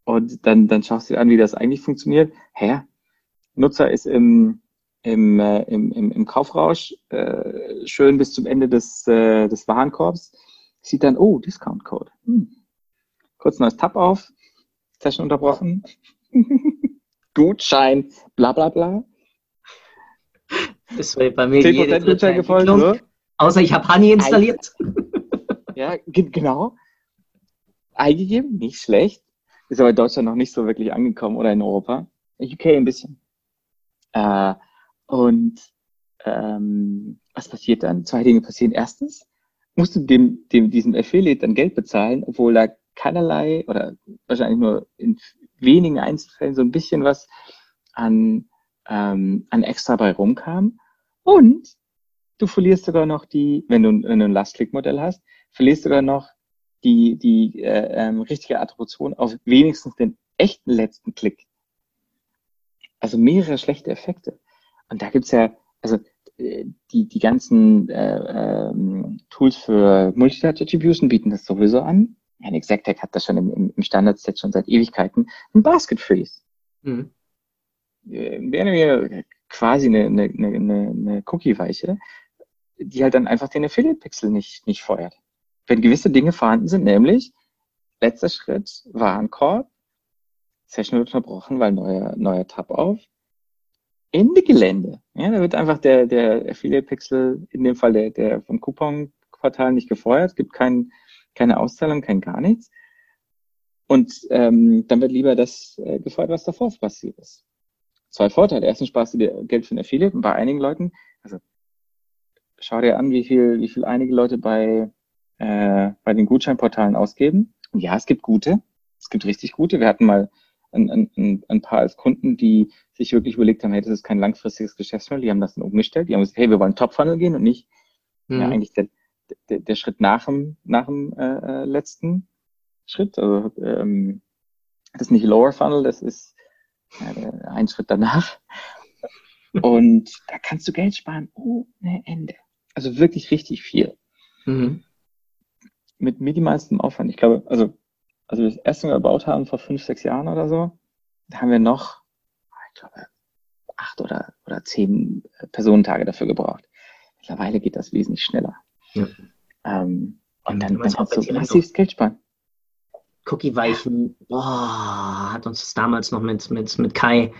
[0.04, 2.32] Und dann, dann schaust du dir an, wie das eigentlich funktioniert.
[2.52, 2.82] Hä?
[3.54, 4.60] Nutzer ist im,
[5.02, 10.32] im, äh, im, im, im Kaufrausch äh, schön bis zum Ende des, äh, des Warenkorbs,
[10.80, 12.10] sieht dann, oh, Discount Code.
[12.24, 12.48] Hm.
[13.38, 14.30] Kurz neues Tab auf,
[15.00, 15.84] Session unterbrochen,
[17.34, 19.04] Gutschein, bla bla bla.
[20.96, 22.94] Das war bei mir 10% Gutschein gefolgt, so.
[23.36, 24.72] Außer ich habe Honey installiert.
[25.74, 26.76] ja, genau.
[27.94, 29.22] Eingegeben, nicht schlecht.
[29.68, 32.06] Ist aber in Deutschland noch nicht so wirklich angekommen oder in Europa.
[32.38, 33.20] UK ein bisschen.
[34.12, 34.54] Äh,
[35.06, 35.60] und
[36.24, 38.04] ähm, was passiert dann?
[38.04, 38.72] Zwei Dinge passieren.
[38.72, 39.26] Erstens,
[39.74, 44.86] musst du dem, dem, diesem Affiliate dann Geld bezahlen, obwohl da keinerlei oder wahrscheinlich nur
[44.96, 45.18] in
[45.58, 47.26] wenigen Einzelfällen so ein bisschen was
[47.92, 48.48] an,
[48.88, 50.78] ähm, an extra bei rumkam.
[51.22, 51.68] Und
[52.38, 56.28] du verlierst sogar noch die, wenn du, wenn du ein Last-Click-Modell hast, verlierst sogar noch
[56.82, 61.46] die, die äh, ähm, richtige Attribution auf wenigstens den echten letzten Klick.
[63.00, 64.38] Also mehrere schlechte Effekte.
[64.88, 65.98] Und da gibt's ja, also
[66.36, 72.16] äh, die, die ganzen äh, ähm, Tools für Multitouch Attribution bieten das sowieso an.
[72.42, 75.30] Ein Exactech hat das schon im, im Standard-Set schon seit Ewigkeiten.
[75.54, 76.40] Ein Basket Freeze.
[76.82, 77.10] Mhm.
[78.10, 81.98] Äh, wäre mir quasi eine, eine, eine, eine Cookie-Weiche,
[82.78, 85.14] die halt dann einfach den Affiliate-Pixel nicht, nicht feuert.
[85.66, 87.32] Wenn gewisse Dinge vorhanden sind, nämlich
[88.00, 89.70] letzter Schritt, Warenkorb,
[90.66, 93.00] Session wird unterbrochen, weil neuer, neuer Tab auf,
[94.12, 95.00] Ende Gelände.
[95.14, 99.88] Ja, da wird einfach der, der Affiliate-Pixel, in dem Fall der, der vom Coupon-Quartal nicht
[99.88, 100.36] gefeuert.
[100.36, 100.92] Gibt kein,
[101.34, 102.70] keine Auszahlung, kein gar nichts.
[103.86, 107.44] Und ähm, dann wird lieber das äh, gefeuert, was davor passiert ist.
[108.08, 108.66] Zwei Vorteile.
[108.66, 111.38] Erstens sparst du dir Geld für ein Affiliate und bei einigen Leuten, also
[112.58, 114.90] schau dir an, wie viel, wie viel einige Leute bei,
[115.38, 117.54] äh, bei den Gutscheinportalen ausgeben.
[117.72, 118.62] Und ja, es gibt gute.
[118.98, 119.80] Es gibt richtig gute.
[119.80, 120.30] Wir hatten mal
[120.74, 124.18] ein, ein, ein paar als Kunden, die sich wirklich überlegt haben, hey, das ist kein
[124.18, 127.34] langfristiges Geschäftsmodell, die haben das dann umgestellt, die haben gesagt, hey, wir wollen Top-Funnel gehen
[127.34, 127.68] und nicht
[128.28, 128.40] mhm.
[128.40, 128.88] ja, eigentlich der,
[129.48, 132.28] der, der Schritt nach dem, nach dem äh, äh letzten
[132.86, 133.18] Schritt.
[133.18, 134.22] Also ähm,
[134.92, 136.34] das ist nicht Lower Funnel, das ist
[137.00, 138.38] ja, ein Schritt danach.
[139.62, 142.34] Und da kannst du Geld sparen ohne Ende.
[142.74, 143.96] Also wirklich richtig viel.
[144.44, 144.84] Mhm.
[145.98, 147.10] Mit minimalstem Aufwand.
[147.10, 147.74] Ich glaube, also
[148.26, 150.72] also das erste Mal gebaut haben vor fünf, sechs Jahren oder so,
[151.28, 152.02] da haben wir noch,
[152.74, 153.06] ich glaube,
[153.76, 156.64] acht oder, oder zehn Personentage dafür gebraucht.
[157.18, 158.56] Mittlerweile geht das wesentlich schneller.
[158.92, 159.06] Ja.
[159.64, 162.18] Ähm, und dann, dann kannst du massiv Geld sparen.
[163.26, 167.32] Cookie-Weichen, boah, hat uns das damals noch mit, mit, mit Kai,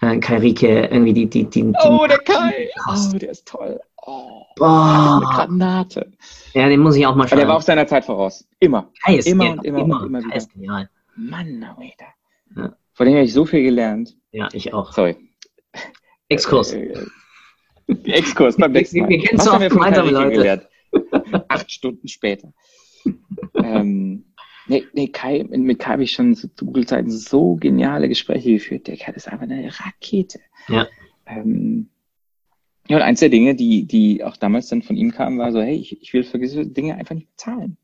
[0.00, 2.68] äh, Kai Rieke irgendwie die, die, die, die Oh, der Kai!
[2.88, 3.80] Oh, der ist toll.
[4.10, 5.20] Oh, Boah.
[5.22, 6.12] Eine Granate.
[6.54, 7.38] Ja, den muss ich auch mal schauen.
[7.40, 8.48] Der war auf seiner Zeit voraus.
[8.58, 8.90] Immer.
[9.04, 10.36] Kai ist immer und immer, immer und immer Kai wieder.
[10.36, 10.88] ist genial.
[11.14, 12.06] Mann, Alter.
[12.56, 12.76] Ja.
[12.94, 14.16] Von dem habe ich so viel gelernt.
[14.32, 14.92] Ja, ich auch.
[14.92, 15.16] Sorry.
[16.30, 16.72] Exkurs.
[16.72, 16.94] Äh,
[17.86, 19.10] äh, Exkurs beim nächsten Mal.
[19.10, 20.30] Wir, wir kennen es auch gemeinsame Leute.
[20.30, 20.68] Gelernt?
[21.48, 22.52] Acht Stunden später.
[23.56, 24.24] ähm,
[24.68, 28.86] nee, nee, Kai, mit Kai habe ich schon zu Google-Zeiten so geniale Gespräche geführt.
[28.86, 30.40] Der Kai ist einfach eine Rakete.
[30.68, 30.86] Ja.
[31.26, 31.90] Ähm,
[32.88, 35.60] ja, und eins der Dinge, die, die auch damals dann von ihm kamen, war so,
[35.60, 37.76] hey, ich, ich will für diese Dinge einfach nicht bezahlen.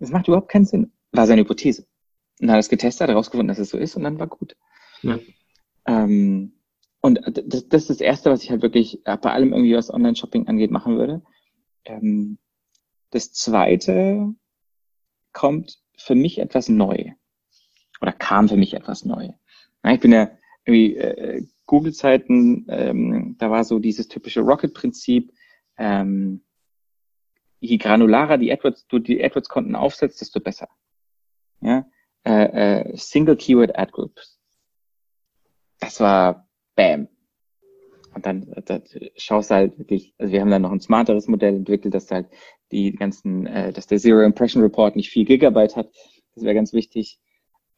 [0.00, 0.92] Das macht überhaupt keinen Sinn.
[1.12, 1.86] War seine Hypothese.
[2.40, 4.26] Und dann hat er es getestet, hat herausgefunden, dass es so ist und dann war
[4.26, 4.56] gut.
[5.02, 5.20] Ja.
[5.86, 6.54] Ähm,
[7.00, 10.48] und das, das ist das Erste, was ich halt wirklich bei allem irgendwie, was Online-Shopping
[10.48, 11.22] angeht, machen würde.
[11.84, 12.38] Ähm,
[13.10, 14.34] das Zweite
[15.32, 17.12] kommt für mich etwas neu.
[18.00, 19.30] Oder kam für mich etwas neu.
[19.86, 20.30] Ich bin ja
[20.64, 25.32] irgendwie äh, Google-Zeiten, ähm, da war so dieses typische Rocket-Prinzip.
[25.78, 26.44] Ähm,
[27.60, 30.68] je granularer die AdWords, du die AdWords-Konten aufsetzt, desto besser.
[31.62, 31.86] Ja?
[32.24, 34.38] Äh, äh, Single Keyword Ad Groups.
[35.80, 37.08] Das war Bam.
[38.14, 38.82] Und dann das,
[39.16, 42.28] schaust du halt wirklich, also wir haben dann noch ein smarteres Modell entwickelt, dass halt
[42.70, 45.90] die ganzen, äh, dass der Zero Impression Report nicht viel Gigabyte hat.
[46.34, 47.18] Das wäre ganz wichtig.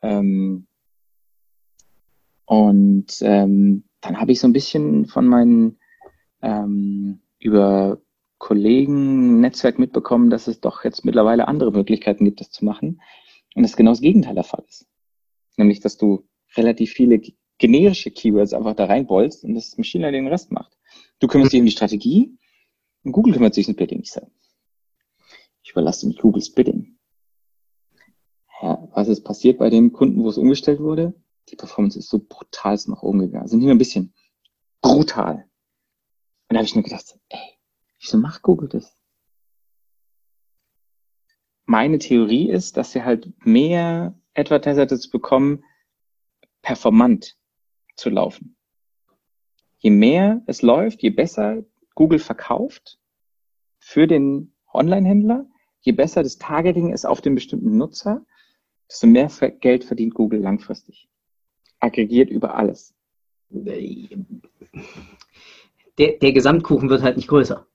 [0.03, 0.67] Ähm,
[2.47, 5.79] und ähm, dann habe ich so ein bisschen von meinen
[6.43, 7.99] ähm, über
[8.39, 13.01] Kollegen Netzwerk mitbekommen, dass es doch jetzt mittlerweile andere Möglichkeiten gibt, das zu machen.
[13.55, 14.87] Und das genau das Gegenteil der Fall ist.
[15.57, 17.21] Nämlich, dass du relativ viele
[17.59, 20.77] generische Keywords einfach da reinbolzt und das Machine Learning den Rest macht.
[21.21, 22.37] Du kümmerst dich um die Strategie
[23.05, 24.01] und Google kümmert sich um Bidding.
[24.01, 24.31] Ich sage,
[25.63, 26.99] ich überlasse mich Googles Bidding.
[28.61, 31.15] Ja, was ist passiert bei dem Kunden, wo es umgestellt wurde?
[31.51, 33.43] Die Performance ist so brutal nach oben gegangen.
[33.43, 34.15] Also nicht mehr ein bisschen
[34.81, 35.49] brutal.
[36.49, 37.59] Und da habe ich nur gedacht, ey,
[38.01, 38.97] wieso macht Google das?
[41.67, 45.65] Meine Theorie ist, dass sie halt mehr Advertiser dazu bekommen,
[46.63, 47.39] performant
[47.97, 48.57] zu laufen.
[49.79, 51.63] Je mehr es läuft, je besser
[51.95, 52.99] Google verkauft
[53.79, 55.47] für den Online-Händler,
[55.81, 58.25] je besser das Targeting ist auf den bestimmten Nutzer,
[58.89, 59.29] desto mehr
[59.61, 61.09] Geld verdient Google langfristig.
[61.85, 62.95] Aggregiert über alles.
[63.51, 64.09] Der,
[65.99, 67.67] der Gesamtkuchen wird halt nicht größer.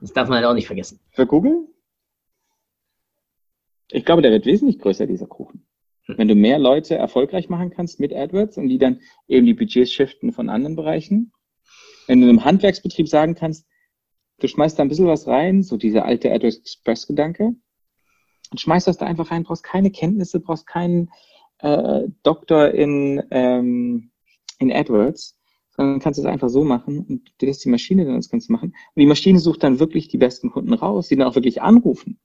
[0.00, 1.00] Das darf man halt auch nicht vergessen.
[1.12, 1.68] Für Google?
[3.88, 5.64] Ich glaube, der wird wesentlich größer, dieser Kuchen.
[6.08, 9.92] Wenn du mehr Leute erfolgreich machen kannst mit AdWords und die dann eben die Budgets
[9.92, 11.32] shiften von anderen Bereichen.
[12.06, 13.66] Wenn du einem Handwerksbetrieb sagen kannst,
[14.38, 17.54] du schmeißt da ein bisschen was rein, so dieser alte AdWords Express Gedanke,
[18.50, 21.10] und schmeißt das da einfach rein, brauchst keine Kenntnisse, brauchst keinen
[21.58, 24.10] äh, Doktor in, ähm,
[24.58, 25.38] in AdWords,
[25.70, 28.70] sondern kannst es einfach so machen und dir lässt die Maschine dann das Ganze machen.
[28.70, 32.18] Und die Maschine sucht dann wirklich die besten Kunden raus, die dann auch wirklich anrufen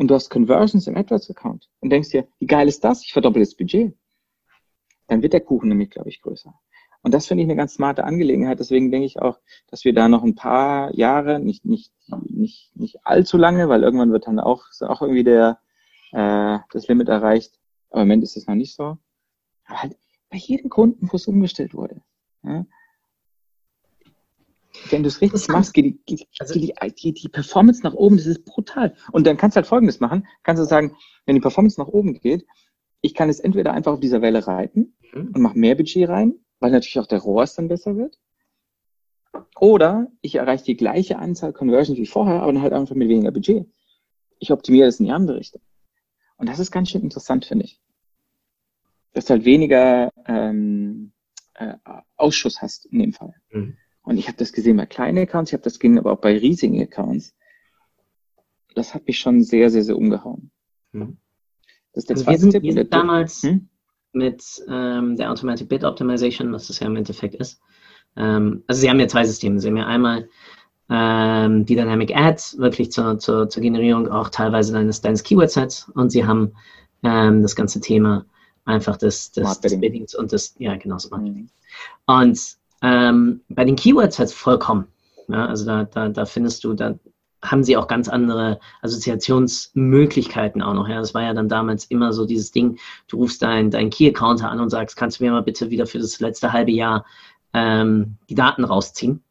[0.00, 3.04] und du hast Conversions im AdWords-Account und denkst dir, wie geil ist das?
[3.04, 3.94] Ich verdoppel das Budget.
[5.08, 6.54] Dann wird der Kuchen nämlich, glaube ich, größer.
[7.02, 8.60] Und das finde ich eine ganz smarte Angelegenheit.
[8.60, 11.92] Deswegen denke ich auch, dass wir da noch ein paar Jahre, nicht, nicht,
[12.24, 15.58] nicht, nicht allzu lange, weil irgendwann wird dann auch, ist auch irgendwie der,
[16.12, 17.59] äh, das Limit erreicht.
[17.90, 18.98] Aber im Moment ist es noch nicht so.
[19.64, 19.96] Aber halt
[20.30, 22.02] bei jedem Kunden, wo es umgestellt wurde,
[22.42, 22.64] ja,
[24.90, 27.94] wenn du es richtig machst, geht, die, geht, also, geht die, die, die, Performance nach
[27.94, 28.94] oben, das ist brutal.
[29.12, 32.14] Und dann kannst du halt Folgendes machen, kannst du sagen, wenn die Performance nach oben
[32.14, 32.46] geht,
[33.00, 35.32] ich kann es entweder einfach auf dieser Welle reiten mhm.
[35.34, 38.18] und mache mehr Budget rein, weil natürlich auch der ROAS dann besser wird.
[39.58, 43.30] Oder ich erreiche die gleiche Anzahl Conversions wie vorher, aber dann halt einfach mit weniger
[43.30, 43.66] Budget.
[44.38, 45.60] Ich optimiere das in die andere Richtung.
[46.40, 47.78] Und das ist ganz schön interessant, finde ich.
[49.12, 51.12] Dass du halt weniger ähm,
[51.52, 51.74] äh,
[52.16, 53.34] Ausschuss hast in dem Fall.
[53.50, 53.76] Mhm.
[54.02, 56.36] Und ich habe das gesehen bei kleinen Accounts, ich habe das gesehen aber auch bei
[56.38, 57.36] riesigen Accounts.
[58.74, 60.50] Das hat mich schon sehr, sehr, sehr umgehauen.
[60.92, 61.18] Hm.
[61.92, 62.62] Das ist der also zweite wir sind.
[62.62, 63.68] Wir sind damals hm?
[64.12, 67.60] mit ähm, der Automatic Bid Optimization, was das ja im Endeffekt ist.
[68.16, 69.60] Ähm, also sie haben ja zwei Systeme.
[69.60, 70.28] Sie haben ja einmal
[70.90, 76.10] ähm, die Dynamic Ads, wirklich zur, zur, zur Generierung auch teilweise deines, deines Keyword-Sets und
[76.10, 76.52] sie haben
[77.04, 78.24] ähm, das ganze Thema
[78.64, 81.48] einfach des, des, des Biddings und des, ja genau, Smart mhm.
[82.06, 82.40] Und
[82.82, 84.86] ähm, bei den Keywords halt vollkommen.
[85.28, 86.98] Ja, also da, da, da findest du, da
[87.42, 90.88] haben sie auch ganz andere Assoziationsmöglichkeiten auch noch.
[90.88, 92.78] Ja, das war ja dann damals immer so dieses Ding,
[93.08, 95.98] du rufst deinen dein Key-Accounter an und sagst, kannst du mir mal bitte wieder für
[95.98, 97.06] das letzte halbe Jahr
[97.54, 99.22] ähm, die Daten rausziehen?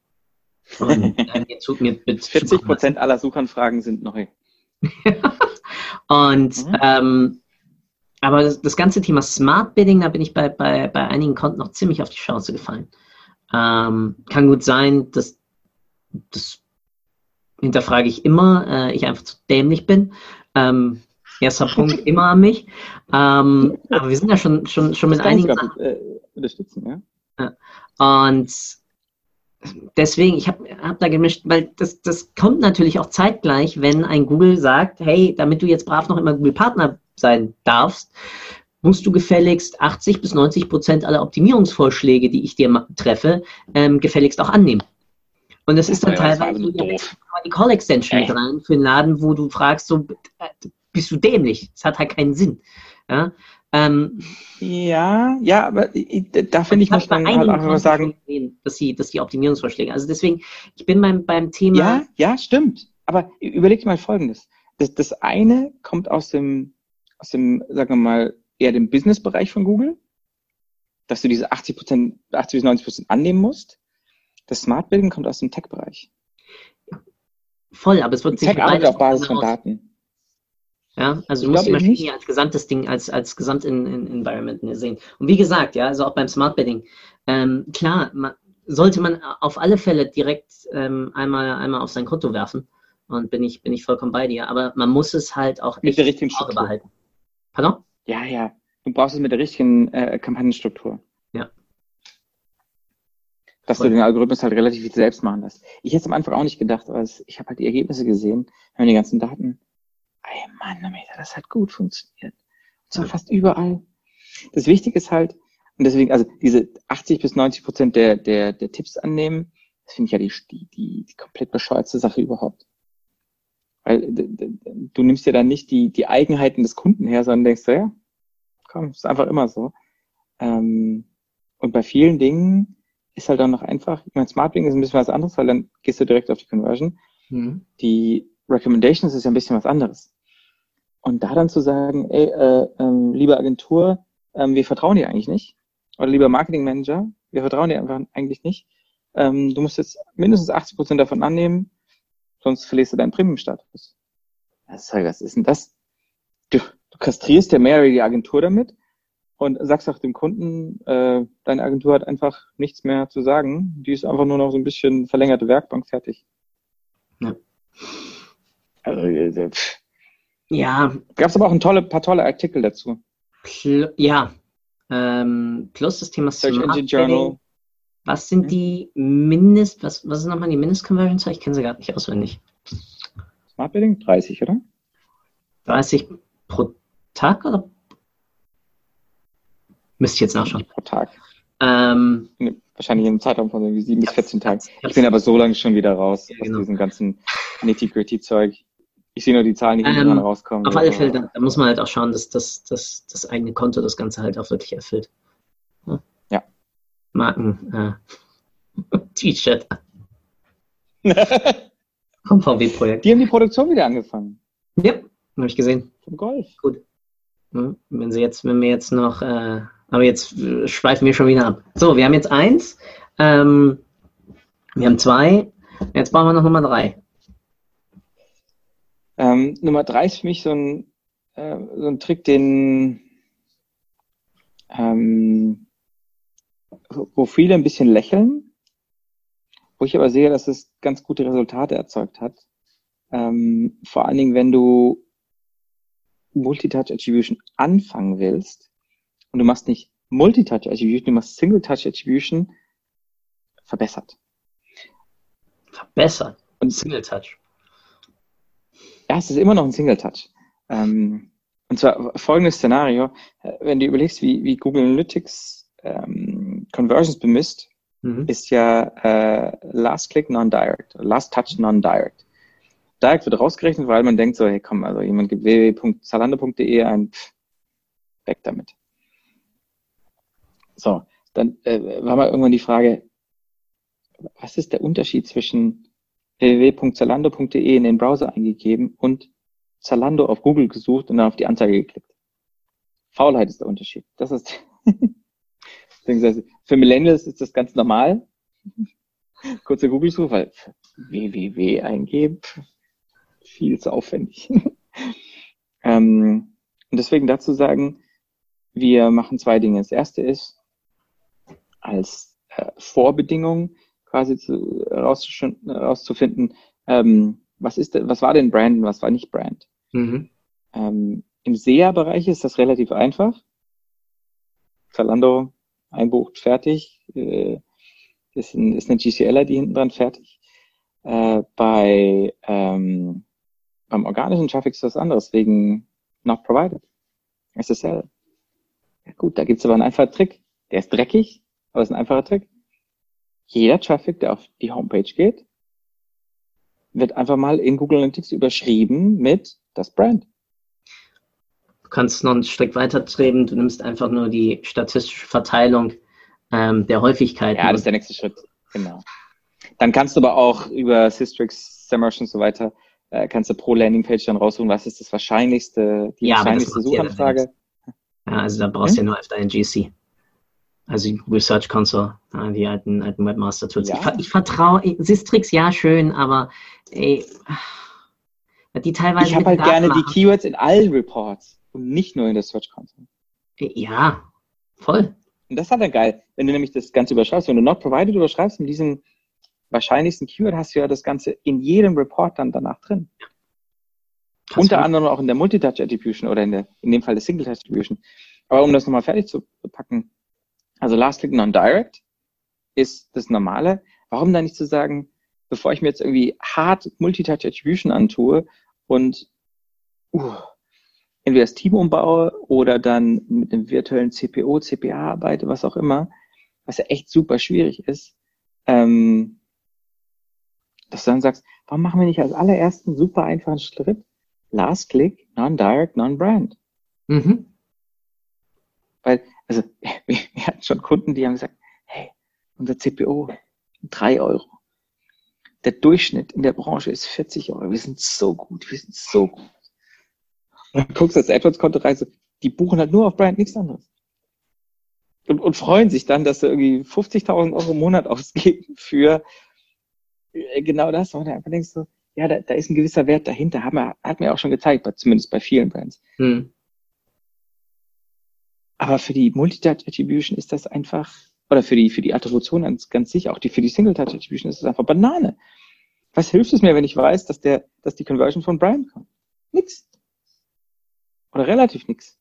[0.78, 1.46] Und, äh,
[1.80, 4.28] mir, mir 40 Prozent aller Suchanfragen sind neu.
[6.08, 6.78] und mhm.
[6.82, 7.42] ähm,
[8.22, 11.60] aber das, das, ganze Thema Smart Bidding, da bin ich bei, bei, bei einigen Konten
[11.60, 12.90] noch ziemlich auf die Chance gefallen.
[13.54, 15.40] Ähm, kann gut sein, dass
[16.32, 16.62] das
[17.62, 20.14] hinterfrage ich immer, äh, ich einfach zu dämlich bin.
[20.54, 21.02] Ähm,
[21.40, 22.68] erster Punkt immer an mich.
[23.12, 25.80] Ähm, aber wir sind ja schon, schon, schon mit einigen Sachen.
[25.80, 25.98] Äh,
[26.36, 27.02] unterstützen,
[27.38, 28.30] ja.
[28.30, 28.79] Und
[29.98, 34.26] deswegen, ich habe hab da gemischt, weil das, das kommt natürlich auch zeitgleich, wenn ein
[34.26, 38.12] Google sagt, hey, damit du jetzt brav noch immer Google-Partner sein darfst,
[38.82, 43.44] musst du gefälligst 80 bis 90 Prozent aller Optimierungsvorschläge, die ich dir treffe,
[43.74, 44.84] ähm, gefälligst auch annehmen.
[45.66, 49.22] Und das ist dann ja, teilweise so die Call Extension mit rein für einen Laden,
[49.22, 50.08] wo du fragst, so,
[51.00, 51.72] bist du dämlich?
[51.72, 52.62] Das hat halt keinen Sinn.
[53.10, 53.32] Ja,
[53.72, 54.20] ähm,
[54.60, 58.18] ja, ja, aber da finde ich, muss man halt auch sagen,
[58.66, 59.94] dass sie, dass die Optimierungsvorschläge.
[59.94, 60.42] Also deswegen,
[60.76, 61.78] ich bin beim, beim Thema.
[61.78, 62.92] Ja, ja, stimmt.
[63.06, 64.50] Aber überleg mal Folgendes.
[64.78, 66.74] Das, das eine kommt aus dem,
[67.18, 69.98] aus dem, sagen wir mal, eher dem Business-Bereich von Google.
[71.08, 73.80] dass du diese 80 Prozent, 80 bis 90 Prozent annehmen musst.
[74.48, 76.12] Das Smart Building kommt aus dem Tech-Bereich.
[77.72, 79.89] Voll, aber es wird Tech arbeitet auf Basis von Daten.
[81.00, 84.98] Ja, also du musst die Maschine als gesamtes Ding, als, als Gesamtenvironment sehen.
[85.18, 86.84] Und wie gesagt, ja, also auch beim Smart Bedding,
[87.26, 88.34] ähm, klar, man,
[88.66, 92.68] sollte man auf alle Fälle direkt ähm, einmal, einmal auf sein Konto werfen.
[93.08, 94.50] Und bin ich, bin ich vollkommen bei dir.
[94.50, 96.92] Aber man muss es halt auch mit der richtigen Struktur behalten.
[97.54, 97.84] Pardon?
[98.06, 98.52] Ja, ja.
[98.84, 101.00] Du brauchst es mit der richtigen äh, Kampagnenstruktur.
[101.32, 101.50] Ja.
[103.66, 103.88] Dass Voll.
[103.88, 105.64] du den Algorithmus halt relativ viel selbst machen lässt.
[105.82, 108.48] Ich hätte es am Anfang auch nicht gedacht, aber ich habe halt die Ergebnisse gesehen,
[108.76, 109.60] haben die ganzen Daten
[110.32, 112.34] ey Mann, das hat gut funktioniert.
[112.34, 113.82] Und zwar fast überall.
[114.54, 115.36] Das Wichtige ist halt,
[115.78, 119.52] und deswegen, also diese 80 bis 90 Prozent der, der, der Tipps annehmen,
[119.86, 122.68] das finde ich ja die, die, die, komplett bescheuerte Sache überhaupt.
[123.84, 127.92] Weil du nimmst ja dann nicht die, die Eigenheiten des Kunden her, sondern denkst ja,
[128.68, 129.72] komm, ist einfach immer so.
[130.40, 131.06] Ähm,
[131.58, 132.78] und bei vielen Dingen
[133.16, 135.70] ist halt auch noch einfach, ich meine, SmartBing ist ein bisschen was anderes, weil dann
[135.82, 137.00] gehst du direkt auf die Conversion.
[137.30, 137.66] Mhm.
[137.82, 140.14] Die Recommendations ist ja ein bisschen was anderes.
[141.02, 145.28] Und da dann zu sagen, ey, äh, ähm, liebe Agentur, ähm, wir vertrauen dir eigentlich
[145.28, 145.56] nicht.
[145.98, 148.68] Oder lieber Marketing Manager, wir vertrauen dir einfach eigentlich nicht.
[149.16, 151.72] Ähm, du musst jetzt mindestens 80 Prozent davon annehmen,
[152.42, 153.96] sonst verlierst du deinen Premium-Status.
[154.68, 155.76] Was, was ist denn das?
[156.52, 158.74] Du, du kastrierst ja mehr die Agentur damit
[159.38, 163.74] und sagst auch dem Kunden, äh, deine Agentur hat einfach nichts mehr zu sagen.
[163.84, 166.26] Die ist einfach nur noch so ein bisschen verlängerte Werkbank fertig.
[167.20, 167.36] Ja.
[168.84, 169.79] Also, äh, pff.
[170.50, 170.94] Ja.
[171.16, 173.02] Gab es aber auch ein tolle, paar tolle Artikel dazu.
[173.44, 174.34] Pl ja.
[174.90, 177.40] Ähm, plus das Thema Search Engine Journal.
[178.06, 178.48] Was sind hm?
[178.48, 181.28] die Mindest, was, was ist nochmal die Mindest-Conversions?
[181.28, 182.40] Ich kenne sie gerade nicht auswendig.
[183.54, 184.60] Smart Bidding 30, oder?
[185.66, 186.08] 30
[186.48, 186.74] pro
[187.14, 187.70] Tag oder?
[190.00, 190.66] Müsste ich jetzt nachschauen.
[190.66, 191.12] Pro Tag.
[191.60, 192.30] Ähm,
[192.80, 194.62] Wahrscheinlich in einem Zeitraum von irgendwie 7 bis 14 Tagen.
[194.82, 196.60] Ich bin aber so lange schon wieder raus ja, genau.
[196.60, 197.20] aus diesem ganzen
[197.62, 198.56] Nitty-Gritty-Zeug.
[199.14, 200.66] Ich sehe nur die Zahlen, die ähm, irgendwann rauskommen.
[200.66, 203.54] Auf alle Fälle, da, da, muss man halt auch schauen, dass, dass, dass das eigene
[203.54, 205.10] Konto das Ganze halt auch wirklich erfüllt.
[205.86, 206.02] Ja.
[206.32, 206.44] ja.
[207.14, 207.98] Marken,
[208.94, 209.68] äh, T-Shirt.
[212.26, 213.06] Vom VW-Projekt.
[213.06, 214.40] Die haben die Produktion wieder angefangen.
[214.76, 214.94] Ja,
[215.38, 215.92] habe ich gesehen.
[216.02, 216.48] Vom Golf.
[216.62, 216.82] Gut.
[217.52, 221.48] Wenn sie jetzt, wenn wir jetzt noch, äh, aber jetzt äh, schweifen wir schon wieder
[221.48, 221.64] ab.
[221.74, 222.78] So, wir haben jetzt eins,
[223.18, 223.80] ähm,
[224.76, 225.52] wir haben zwei,
[225.96, 227.02] jetzt brauchen wir noch Nummer drei.
[229.20, 230.92] Ähm, Nummer drei ist für mich so ein,
[231.36, 233.02] äh, so ein Trick, den
[234.70, 235.68] ähm,
[236.90, 238.54] wo viele ein bisschen lächeln,
[239.78, 242.48] wo ich aber sehe, dass es ganz gute Resultate erzeugt hat.
[243.12, 245.06] Ähm, vor allen Dingen, wenn du
[246.34, 248.72] Multitouch Attribution anfangen willst
[249.32, 252.52] und du machst nicht Multitouch Attribution, du machst Single Touch Attribution,
[253.64, 254.18] verbessert.
[255.72, 256.42] Verbessert?
[256.60, 257.39] Und Single Touch?
[259.10, 260.30] Ja, es ist immer noch ein Single Touch.
[260.70, 261.32] Ähm,
[261.70, 263.12] und zwar folgendes Szenario,
[263.60, 267.70] wenn du überlegst, wie, wie Google Analytics ähm, Conversions bemisst,
[268.02, 268.26] mhm.
[268.28, 272.26] ist ja äh, Last Click Non-Direct, Last Touch Non-Direct.
[273.02, 277.34] Direct wird rausgerechnet, weil man denkt so, hey komm, also jemand gibt www.zalando.de ein, pff,
[278.26, 278.76] weg damit.
[280.76, 281.04] So,
[281.34, 283.04] dann äh, war mal irgendwann die Frage,
[284.40, 285.89] was ist der Unterschied zwischen
[286.40, 289.30] www.zalando.de in den Browser eingegeben und
[289.80, 292.12] Zalando auf Google gesucht und dann auf die Anzeige geklickt?
[293.12, 294.06] Faulheit ist der Unterschied.
[294.18, 294.64] Das ist
[296.04, 298.28] für Millennials ist das ganz normal.
[299.64, 300.52] Kurze Google-Suche, weil
[300.98, 302.42] www eingeben,
[303.44, 304.50] viel zu aufwendig.
[305.84, 306.58] ähm,
[306.92, 308.02] und deswegen dazu sagen,
[308.74, 309.80] wir machen zwei Dinge.
[309.80, 310.58] Das erste ist,
[311.80, 313.76] als äh, Vorbedingung
[314.10, 316.54] quasi zu, rauszufinden,
[316.88, 319.68] ähm, was ist was war denn Brand und was war nicht Brand.
[319.92, 320.30] Mhm.
[320.74, 323.40] Ähm, Im SEA-Bereich ist das relativ einfach.
[324.92, 325.54] Zalando
[325.90, 327.02] einbucht, fertig.
[327.14, 327.60] Äh,
[328.34, 330.40] ist, ein, ist eine GCL-ID hinten dran fertig.
[331.04, 333.26] Äh, bei ähm,
[333.90, 335.88] beim organischen Traffic ist das anderes, wegen
[336.24, 336.84] not provided.
[337.56, 338.08] SSL.
[339.06, 340.42] Ja gut, da gibt's aber einen einfachen Trick.
[340.72, 341.44] Der ist dreckig,
[341.74, 342.48] aber ist ein einfacher Trick.
[343.52, 345.46] Jeder Traffic, der auf die Homepage geht,
[346.94, 350.26] wird einfach mal in Google Analytics überschrieben mit das Brand.
[351.84, 355.94] Du kannst noch einen Schritt weiter treten, du nimmst einfach nur die statistische Verteilung
[356.52, 357.58] ähm, der Häufigkeit.
[357.58, 358.36] Ja, das ist der nächste Schritt,
[358.72, 359.02] genau.
[359.78, 362.74] Dann kannst du aber auch über Systrix, SEMrush und so weiter
[363.12, 367.50] äh, kannst du pro Landingpage dann raussuchen, was ist das wahrscheinlichste, die ja, wahrscheinlichste Suchanfrage.
[368.28, 368.96] Ja, also da brauchst hm?
[368.96, 369.92] du ja nur auf deinen GC.
[370.90, 373.90] Also Google Search Console, die alten, alten Webmaster-Tools.
[373.90, 374.14] Ja.
[374.16, 376.50] Ich, ich vertraue, Sistrix ja schön, aber
[376.90, 377.24] ey,
[378.74, 379.28] die teilweise.
[379.28, 380.04] Ich habe halt gerne machen.
[380.08, 383.06] die Keywords in allen Reports und nicht nur in der Search Console.
[383.60, 384.24] Ja,
[384.78, 385.16] voll.
[385.48, 387.48] Und das ist halt dann geil, wenn du nämlich das Ganze überschreibst.
[387.48, 389.04] Wenn du Not Provided überschreibst mit diesem
[389.70, 393.12] wahrscheinlichsten Keyword, hast du ja das Ganze in jedem Report dann danach drin.
[393.20, 393.28] Ja.
[394.58, 397.46] Unter anderem auch in der Multitouch Attribution oder in, der, in dem Fall der Single
[397.46, 398.00] Touch Attribution.
[398.48, 400.10] Aber um das nochmal fertig zu packen,
[400.80, 402.02] also Last Click Non-Direct
[402.76, 403.84] ist das Normale.
[404.10, 405.10] Warum dann nicht zu sagen,
[405.50, 408.46] bevor ich mir jetzt irgendwie hart Multitouch Attribution antue
[408.88, 409.30] und
[410.14, 410.34] uh,
[411.24, 416.10] entweder das Team umbaue oder dann mit einem virtuellen CPO, CPA arbeite, was auch immer,
[416.66, 418.16] was ja echt super schwierig ist,
[418.66, 419.42] ähm,
[420.90, 424.04] dass du dann sagst, warum machen wir nicht als allerersten super einfachen Schritt
[424.52, 426.58] Last Click, Non-Direct, Non-Brand?
[427.08, 427.54] Mhm.
[429.04, 429.64] Weil, also,
[430.06, 432.12] wir, wir hatten schon Kunden, die haben gesagt, hey,
[432.58, 433.30] unser CPO,
[433.84, 434.48] drei Euro.
[435.66, 437.70] Der Durchschnitt in der Branche ist 40 Euro.
[437.70, 439.52] Wir sind so gut, wir sind so gut.
[440.72, 442.06] Und dann guckst du das AdWords-Konto rein, so,
[442.44, 443.90] die buchen halt nur auf Brand, nichts anderes.
[445.28, 449.24] Und, und freuen sich dann, dass sie irgendwie 50.000 Euro im Monat ausgeben für
[450.32, 451.14] äh, genau das.
[451.14, 451.86] Und dann einfach denkst du,
[452.16, 453.64] ja, da, da ist ein gewisser Wert dahinter.
[453.64, 456.02] Hat, man, hat mir auch schon gezeigt, zumindest bei vielen Brands.
[456.18, 456.54] Hm.
[458.80, 461.14] Aber für die Multitouch Attribution ist das einfach,
[461.50, 464.16] oder für die, für die Attribution ganz, ganz sicher, auch die, für die Single Touch
[464.16, 465.38] Attribution ist das einfach Banane.
[466.14, 469.08] Was hilft es mir, wenn ich weiß, dass der, dass die Conversion von Brand kommt?
[469.52, 469.88] Nix.
[471.34, 472.18] Oder relativ nix.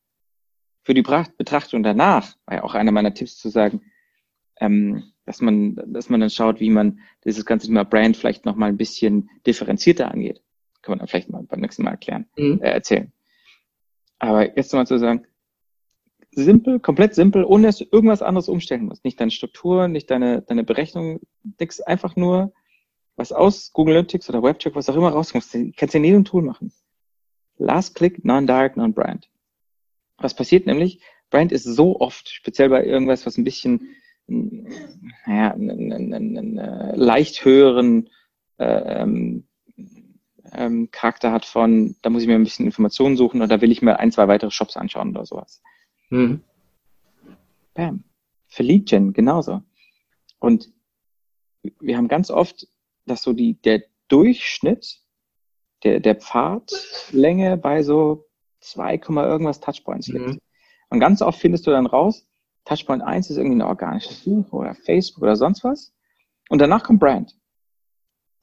[0.83, 3.81] Für die Betrachtung danach war ja auch einer meiner Tipps zu sagen,
[4.59, 8.69] ähm, dass man, dass man dann schaut, wie man dieses ganze Thema Brand vielleicht nochmal
[8.69, 10.41] ein bisschen differenzierter angeht.
[10.81, 12.59] Kann man dann vielleicht mal beim nächsten Mal erklären, mhm.
[12.61, 13.13] äh, erzählen.
[14.17, 15.25] Aber jetzt nochmal zu sagen,
[16.43, 19.05] simpel, komplett simpel, ohne dass du irgendwas anderes umstellen musst.
[19.05, 21.19] Nicht deine Struktur, nicht deine, deine Berechnung,
[21.59, 22.53] nix, einfach nur
[23.15, 25.55] was aus Google Analytics oder Webcheck, was auch immer rauskommst.
[25.75, 26.71] Kannst du in jedem Tool machen.
[27.57, 29.29] Last Click, Non-Direct, Non-Brand.
[30.17, 31.01] Was passiert nämlich?
[31.29, 33.95] Brand ist so oft, speziell bei irgendwas, was ein bisschen,
[34.27, 38.09] naja, einen, einen, einen äh, leicht höheren
[38.57, 39.43] äh, ähm,
[40.53, 43.71] ähm, Charakter hat von, da muss ich mir ein bisschen Informationen suchen oder da will
[43.71, 45.61] ich mir ein, zwei weitere Shops anschauen oder sowas.
[46.09, 46.43] Mhm.
[47.73, 48.03] Bam.
[48.47, 49.61] Für Lead Gen genauso.
[50.39, 50.71] Und
[51.79, 52.67] wir haben ganz oft,
[53.05, 55.01] dass so die, der Durchschnitt
[55.83, 58.25] der, der Pfadlänge bei so
[58.61, 60.27] 2, irgendwas Touchpoints liegt.
[60.27, 60.39] Mhm.
[60.89, 62.27] Und ganz oft findest du dann raus,
[62.65, 65.93] Touchpoint 1 ist irgendwie eine organische Suche oder Facebook oder sonst was.
[66.49, 67.35] Und danach kommt Brand.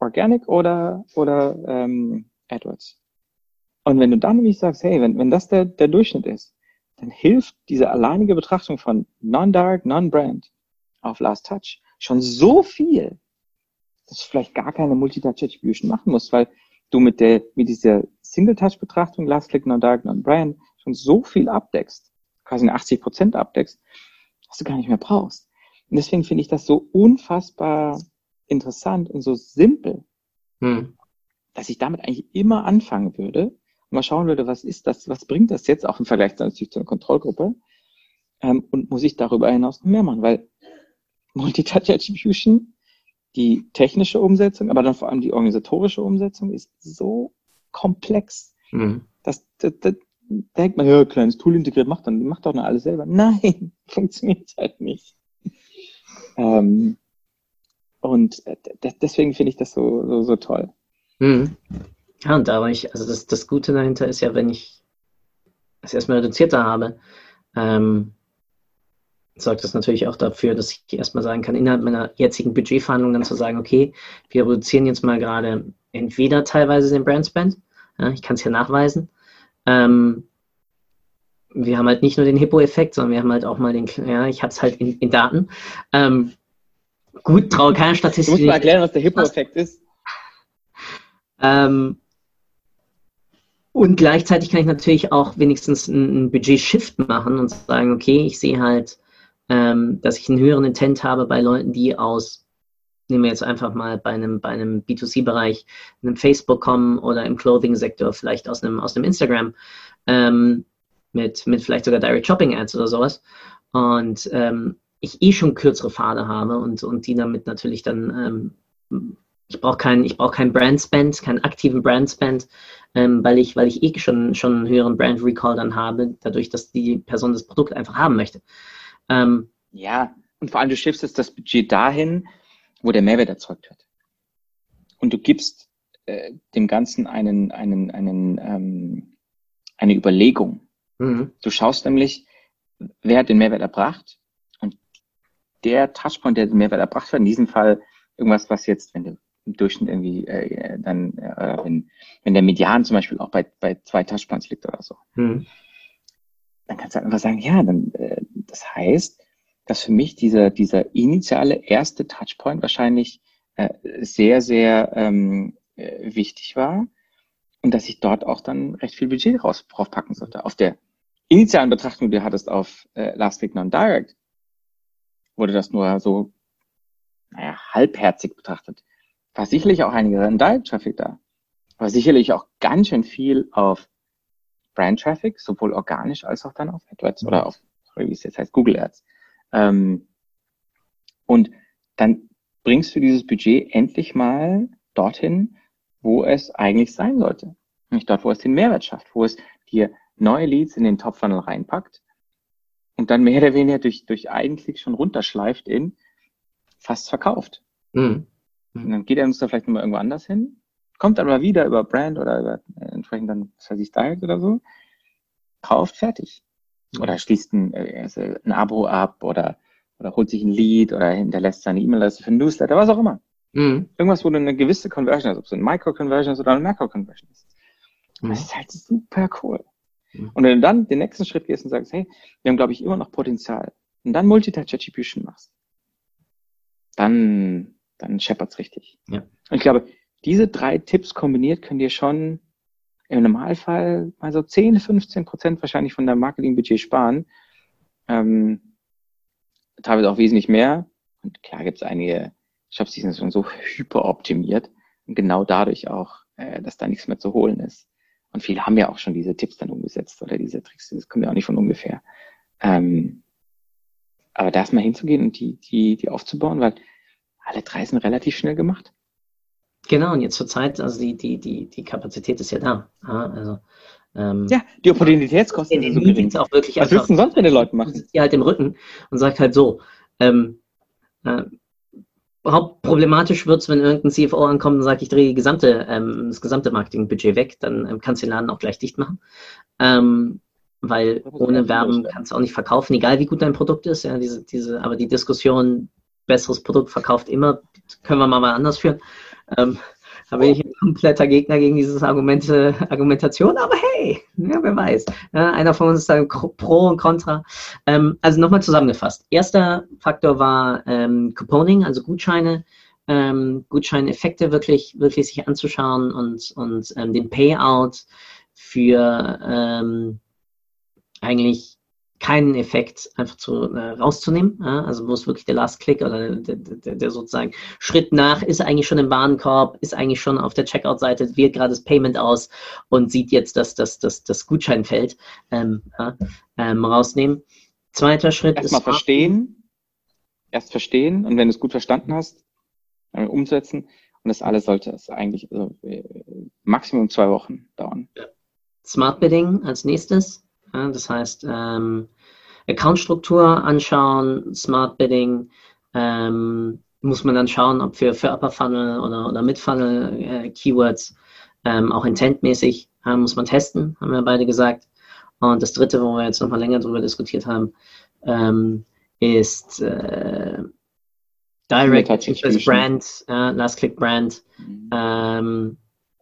[0.00, 3.00] Organic oder, oder ähm, AdWords.
[3.84, 6.55] Und wenn du dann nämlich sagst, hey, wenn, wenn das der, der Durchschnitt ist,
[6.97, 10.51] dann hilft diese alleinige Betrachtung von Non-Direct, Non-Brand
[11.03, 13.18] auf Last Touch schon so viel,
[14.07, 16.49] dass du vielleicht gar keine Multi-Touch Attribution machen musst, weil
[16.90, 22.12] du mit der, mit dieser Single-Touch-Betrachtung, Last Click, Non-Direct, Non-Brand schon so viel abdeckst,
[22.44, 23.80] quasi 80 Prozent abdeckst,
[24.49, 25.49] dass du gar nicht mehr brauchst.
[25.90, 28.01] Und deswegen finde ich das so unfassbar
[28.47, 30.05] interessant und so simpel,
[30.61, 30.97] hm.
[31.55, 33.57] dass ich damit eigentlich immer anfangen würde
[33.91, 36.70] und mal schauen würde, was ist das, was bringt das jetzt auch im Vergleich natürlich
[36.70, 37.55] zu einer Kontrollgruppe
[38.41, 40.49] ähm, und muss ich darüber hinaus noch mehr machen, weil
[41.34, 42.74] Multi-Touch Attribution
[43.37, 47.34] die technische Umsetzung, aber dann vor allem die organisatorische Umsetzung ist so
[47.70, 49.03] komplex, mhm.
[49.22, 49.95] dass, dass, dass
[50.28, 53.07] denkt man, ja, kleines Tool integriert, macht dann, macht doch nur alles selber.
[53.07, 55.14] Nein, funktioniert halt nicht.
[56.37, 56.97] Ähm,
[58.01, 58.43] und
[59.03, 60.72] deswegen finde ich das so, so, so toll.
[61.18, 61.57] Mhm.
[62.24, 64.82] Ja, und da war ich, also das, das Gute dahinter ist ja, wenn ich
[65.82, 66.98] es erstmal reduzierter habe,
[67.54, 68.12] ähm,
[69.36, 73.24] sorgt das natürlich auch dafür, dass ich erstmal sagen kann, innerhalb meiner jetzigen Budgetverhandlungen dann
[73.24, 73.92] zu sagen, okay,
[74.30, 77.58] wir reduzieren jetzt mal gerade entweder teilweise den Brandspend,
[77.98, 79.10] ja, ich kann es ja nachweisen,
[79.66, 80.24] ähm,
[81.56, 84.26] wir haben halt nicht nur den Hippo-Effekt, sondern wir haben halt auch mal den, ja,
[84.26, 85.48] ich habe es halt in, in Daten.
[85.92, 86.32] Ähm,
[87.22, 88.26] gut, traue keine Statistik.
[88.26, 89.80] Du musst mal erklären, was der Hippo-Effekt ist.
[91.40, 91.98] Ähm,
[93.77, 98.59] und gleichzeitig kann ich natürlich auch wenigstens einen Budget-Shift machen und sagen, okay, ich sehe
[98.59, 98.99] halt,
[99.51, 102.47] ähm, dass ich einen höheren Intent habe bei Leuten, die aus,
[103.09, 105.66] nehmen wir jetzt einfach mal bei einem, bei einem B2C-Bereich,
[106.03, 109.55] einem Facebook kommen oder im Clothing-Sektor, vielleicht aus einem, aus einem Instagram,
[110.07, 110.64] ähm,
[111.12, 113.22] mit, mit vielleicht sogar Direct Shopping Ads oder sowas.
[113.72, 118.55] Und ähm, ich eh schon kürzere Pfade habe und, und die damit natürlich dann,
[118.91, 119.16] ähm,
[119.49, 122.49] ich brauche keinen, ich brauche keinen Brand Spend, keinen aktiven Brand Spend,
[122.97, 126.49] ähm, weil ich, weil ich eh schon, schon einen höheren Brand Recall dann habe, dadurch,
[126.49, 128.40] dass die Person das Produkt einfach haben möchte.
[129.09, 132.26] Ähm, Ja, und vor allem du shiftest das Budget dahin,
[132.82, 133.86] wo der Mehrwert erzeugt wird.
[134.99, 135.68] Und du gibst
[136.07, 139.16] äh, dem Ganzen einen, einen, einen, ähm,
[139.76, 140.61] eine Überlegung.
[140.99, 141.32] Mhm.
[141.42, 142.26] Du schaust nämlich,
[143.03, 144.18] wer hat den Mehrwert erbracht
[144.61, 144.78] und
[145.64, 147.82] der Touchpoint, der den Mehrwert erbracht hat, in diesem Fall
[148.16, 151.90] irgendwas, was jetzt, wenn du im Durchschnitt irgendwie äh, dann, äh, wenn,
[152.24, 155.47] wenn der Median zum Beispiel auch bei, bei zwei Touchpoints liegt oder so, mhm.
[156.66, 159.22] dann kannst du halt einfach sagen, ja, dann äh, das heißt,
[159.66, 163.20] dass für mich dieser, dieser initiale erste Touchpoint wahrscheinlich
[163.57, 163.70] äh,
[164.01, 166.86] sehr, sehr ähm, äh, wichtig war
[167.62, 170.44] und dass ich dort auch dann recht viel Budget raus, draufpacken sollte.
[170.44, 170.78] Auf der
[171.28, 174.16] initialen Betrachtung, die du hattest auf äh, Last Week Non-Direct,
[175.36, 176.32] wurde das nur so,
[177.30, 178.84] naja, halbherzig betrachtet.
[179.37, 181.20] War sicherlich auch einige Direct-Traffic da.
[181.76, 183.87] War sicherlich auch ganz schön viel auf
[184.74, 188.53] Brand-Traffic, sowohl organisch als auch dann auf AdWords oder auf, sorry, wie es jetzt heißt,
[188.53, 189.05] Google Ads.
[189.53, 190.09] Ähm,
[191.26, 191.51] und
[191.97, 192.30] dann
[192.64, 195.59] bringst du dieses Budget endlich mal dorthin,
[196.01, 197.57] wo es eigentlich sein sollte.
[197.91, 199.37] Nicht dort, wo es den Mehrwert schafft, wo es
[199.70, 202.03] dir neue Leads in den Top-Funnel reinpackt
[202.97, 205.97] und dann mehr oder weniger durch, durch einen Klick schon runterschleift in
[206.78, 207.62] fast verkauft.
[207.93, 208.26] Mhm.
[208.85, 210.61] Und dann geht er uns da vielleicht nochmal irgendwo anders hin,
[210.99, 214.41] kommt aber wieder über Brand oder über äh, entsprechend dann, was weiß ich, Direct oder
[214.41, 214.61] so,
[215.62, 216.43] kauft fertig.
[217.01, 218.09] Oder schließt ein, äh,
[218.45, 219.59] ein Abo ab oder,
[219.99, 223.20] oder holt sich ein Lead oder hinterlässt seine E-Mail-Adresse für ein Newsletter, was auch immer.
[223.53, 223.89] Mhm.
[223.99, 227.31] Irgendwas, wo du eine gewisse Conversion hast, ob es ein Micro-Conversion ist oder eine Macro-Conversion
[227.31, 227.47] ist.
[228.20, 228.29] Mhm.
[228.31, 229.64] Das ist halt super cool.
[230.12, 230.31] Mhm.
[230.35, 232.09] Und wenn du dann den nächsten Schritt gehst und sagst, hey,
[232.43, 233.72] wir haben, glaube ich, immer noch Potenzial
[234.05, 235.53] und dann Multitouch Attribution machst,
[236.97, 238.99] dann, dann scheppert's richtig.
[239.09, 239.20] Ja.
[239.51, 239.86] Und ich glaube,
[240.24, 242.40] diese drei Tipps kombiniert können dir schon
[243.09, 247.26] im Normalfall mal so 10, 15 Prozent wahrscheinlich von deinem Marketingbudget sparen.
[248.09, 248.76] Ähm,
[249.82, 250.90] teilweise auch wesentlich mehr.
[251.22, 252.32] Und klar gibt es einige
[252.70, 254.70] Shops, die sind schon so hyper optimiert
[255.07, 257.88] und genau dadurch auch, äh, dass da nichts mehr zu holen ist.
[258.32, 261.24] Und viele haben ja auch schon diese Tipps dann umgesetzt oder diese Tricks, das kommt
[261.24, 262.03] ja auch nicht von ungefähr.
[262.61, 263.22] Ähm,
[264.34, 266.74] aber da erstmal hinzugehen und die, die, die aufzubauen, weil
[267.47, 268.92] alle drei sind relativ schnell gemacht.
[269.88, 272.90] Genau, und jetzt zur Zeit, also die, die, die, die Kapazität ist ja da.
[273.07, 273.59] Ja, also,
[274.16, 276.36] ähm, ja die Opportunitätskosten sind so gering.
[276.36, 278.05] Auch wirklich Was willst du denn sonst mit den Leuten machen?
[278.12, 278.76] Die halt im Rücken
[279.11, 279.80] und sagt halt so,
[280.18, 280.59] ähm,
[281.24, 281.44] äh,
[282.44, 286.70] hauptproblematisch wird es, wenn irgendein CFO ankommt und sagt, ich drehe gesamte, ähm, das gesamte
[286.70, 289.20] Marketingbudget weg, dann ähm, kannst du den Laden auch gleich dicht machen.
[289.78, 290.40] Ähm,
[290.80, 294.05] weil ohne Werben kannst du auch nicht verkaufen, egal wie gut dein Produkt ist.
[294.05, 295.88] Ja, diese, diese, aber die Diskussion,
[296.27, 297.61] besseres Produkt verkauft immer,
[298.03, 299.01] können wir mal, mal anders führen.
[299.57, 299.79] Ähm,
[300.29, 305.07] da bin ich ein kompletter Gegner gegen dieses Argument, Argumentation, aber hey, ja, wer weiß.
[305.33, 307.45] Ja, einer von uns ist da pro und contra.
[307.87, 309.24] Ähm, also nochmal zusammengefasst.
[309.31, 312.64] Erster Faktor war ähm, Couponing, also Gutscheine,
[313.07, 318.05] ähm, Gutscheineffekte wirklich, wirklich sich anzuschauen und, und ähm, den Payout
[318.53, 320.18] für ähm,
[321.20, 321.76] eigentlich
[322.18, 324.58] keinen Effekt einfach zu, äh, rauszunehmen.
[324.62, 324.84] Ja?
[324.84, 328.60] Also wo es wirklich der Last Click oder der, der, der, sozusagen Schritt nach ist
[328.60, 332.48] eigentlich schon im Warenkorb, ist eigentlich schon auf der Checkout-Seite, wählt gerade das Payment aus
[332.88, 335.16] und sieht jetzt das, das, das, das Gutscheinfeld
[335.50, 336.16] ähm, ja,
[336.56, 337.42] ähm, rausnehmen.
[337.92, 338.72] Zweiter Schritt Erstmal ist.
[338.72, 339.70] Erstmal verstehen,
[340.50, 342.44] erst verstehen und wenn du es gut verstanden hast,
[343.12, 343.88] äh, umsetzen.
[344.22, 346.02] Und das alles sollte es eigentlich also, äh,
[346.64, 348.08] Maximum zwei Wochen dauern.
[348.84, 352.08] Smart Bidding als nächstes ja, das heißt, ähm,
[352.68, 355.50] Accountstruktur anschauen, Smart Bidding,
[355.94, 360.50] ähm, muss man dann schauen, ob für, für Upper Funnel oder, oder Mid Funnel äh,
[360.50, 361.14] Keywords
[361.64, 364.88] ähm, auch intentmäßig äh, muss man testen, haben wir beide gesagt.
[365.38, 367.72] Und das dritte, wo wir jetzt nochmal länger drüber diskutiert haben,
[368.22, 368.84] ähm,
[369.20, 370.62] ist äh,
[371.70, 372.08] Direct
[372.64, 374.42] Brand, Last Click Brand.
[374.58, 374.90] Mhm.
[374.92, 375.76] Ähm,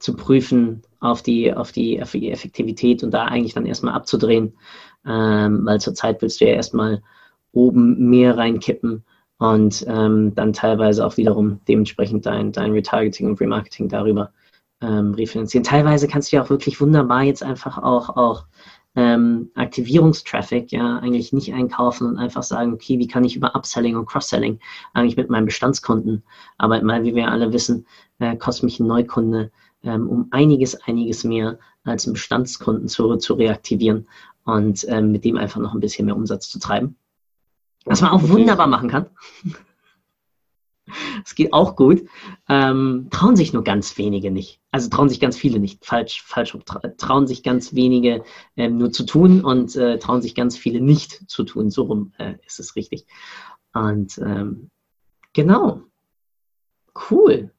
[0.05, 4.55] zu prüfen auf die, auf die, Effektivität und da eigentlich dann erstmal abzudrehen,
[5.07, 7.03] ähm, weil zurzeit willst du ja erstmal
[7.53, 9.05] oben mehr reinkippen
[9.39, 14.33] und ähm, dann teilweise auch wiederum dementsprechend dein, dein Retargeting und Remarketing darüber
[14.81, 15.63] ähm, refinanzieren.
[15.63, 18.47] Teilweise kannst du ja auch wirklich wunderbar jetzt einfach auch, auch
[18.97, 23.97] ähm, Aktivierungstraffic ja eigentlich nicht einkaufen und einfach sagen, okay, wie kann ich über Upselling
[23.97, 24.59] und Cross-Selling
[24.95, 26.23] eigentlich mit meinen Bestandskunden
[26.57, 27.87] arbeiten, weil wie wir alle wissen,
[28.21, 29.51] äh, kostet mich ein Neukunde
[29.85, 34.09] ähm, um einiges, einiges mehr als einen Bestandskunden zu, zu reaktivieren
[34.45, 36.97] und ähm, mit dem einfach noch ein bisschen mehr Umsatz zu treiben.
[37.85, 39.07] Was man auch wunderbar machen kann.
[41.25, 42.03] Es geht auch gut.
[42.47, 44.61] Ähm, trauen sich nur ganz wenige nicht.
[44.71, 45.85] Also trauen sich ganz viele nicht.
[45.85, 46.57] Falsch, falsch.
[46.99, 48.23] Trauen sich ganz wenige
[48.57, 51.71] ähm, nur zu tun und äh, trauen sich ganz viele nicht zu tun.
[51.71, 53.07] So rum äh, ist es richtig.
[53.73, 54.71] Und ähm,
[55.33, 55.81] genau.
[57.11, 57.54] Cool.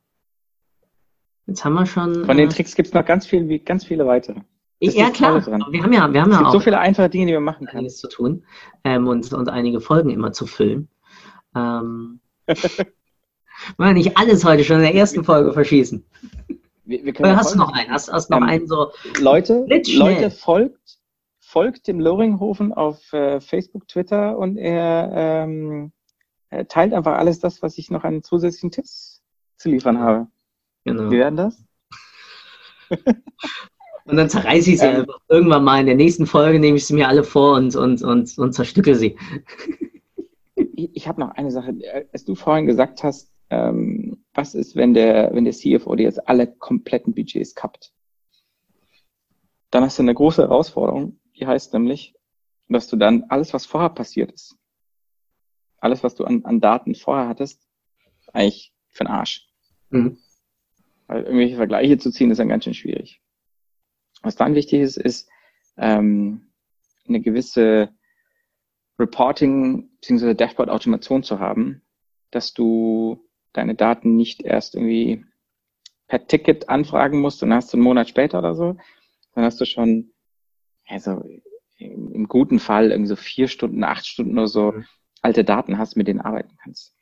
[1.48, 2.26] Jetzt haben wir schon.
[2.26, 4.41] Von den äh, Tricks gibt es noch ganz, viel, ganz viele weitere.
[4.82, 5.46] Das ja, klar.
[5.46, 7.39] Wir haben ja, wir haben es ja gibt auch so viele einfache Dinge, die wir
[7.39, 7.80] machen können.
[7.80, 8.46] Einiges zu tun
[8.84, 10.89] ähm, und, und einige Folgen immer zu füllen.
[11.56, 12.20] Ähm,
[13.78, 16.06] wollen nicht alles heute schon in der ersten Folge verschießen.
[16.84, 17.89] Wir, wir Oder hast du noch einen?
[17.89, 18.91] Hast, hast noch ähm, einen so?
[19.20, 21.00] Leute, Leute folgt,
[21.39, 25.93] folgt dem Loringhofen auf äh, Facebook, Twitter und er ähm,
[26.68, 29.24] teilt einfach alles das, was ich noch an zusätzlichen Tipps
[29.58, 30.28] zu liefern habe.
[30.86, 31.11] Genau.
[31.11, 31.63] Wie werden das?
[34.05, 35.19] Und dann zerreiße ich sie ähm, einfach.
[35.27, 38.38] Irgendwann mal in der nächsten Folge nehme ich sie mir alle vor und, und, und,
[38.38, 39.17] und zerstücke sie.
[40.77, 41.73] Ich, habe noch eine Sache.
[42.11, 46.27] Als du vorhin gesagt hast, ähm, was ist, wenn der, wenn der CFO dir jetzt
[46.27, 47.93] alle kompletten Budgets kappt?
[49.71, 52.13] Dann hast du eine große Herausforderung, die heißt nämlich,
[52.67, 54.57] dass du dann alles, was vorher passiert ist,
[55.77, 57.65] alles, was du an, an Daten vorher hattest,
[58.33, 59.47] eigentlich für den Arsch.
[59.89, 60.17] Mhm.
[61.08, 63.22] Weil irgendwelche Vergleiche zu ziehen, ist dann ganz schön schwierig.
[64.22, 65.30] Was dann wichtig ist, ist
[65.78, 66.47] ähm,
[67.08, 67.89] eine gewisse
[68.97, 70.34] Reporting bzw.
[70.34, 71.82] Dashboard-Automation zu haben,
[72.32, 75.26] dass du deine Daten nicht erst irgendwie
[76.08, 78.78] per Ticket anfragen musst und hast du einen Monat später oder so,
[79.34, 80.12] dann hast du schon,
[80.88, 81.24] also
[81.78, 84.86] im, im guten Fall irgendwie so vier Stunden, acht Stunden oder so mhm.
[85.22, 86.95] alte Daten hast, mit denen arbeiten kannst.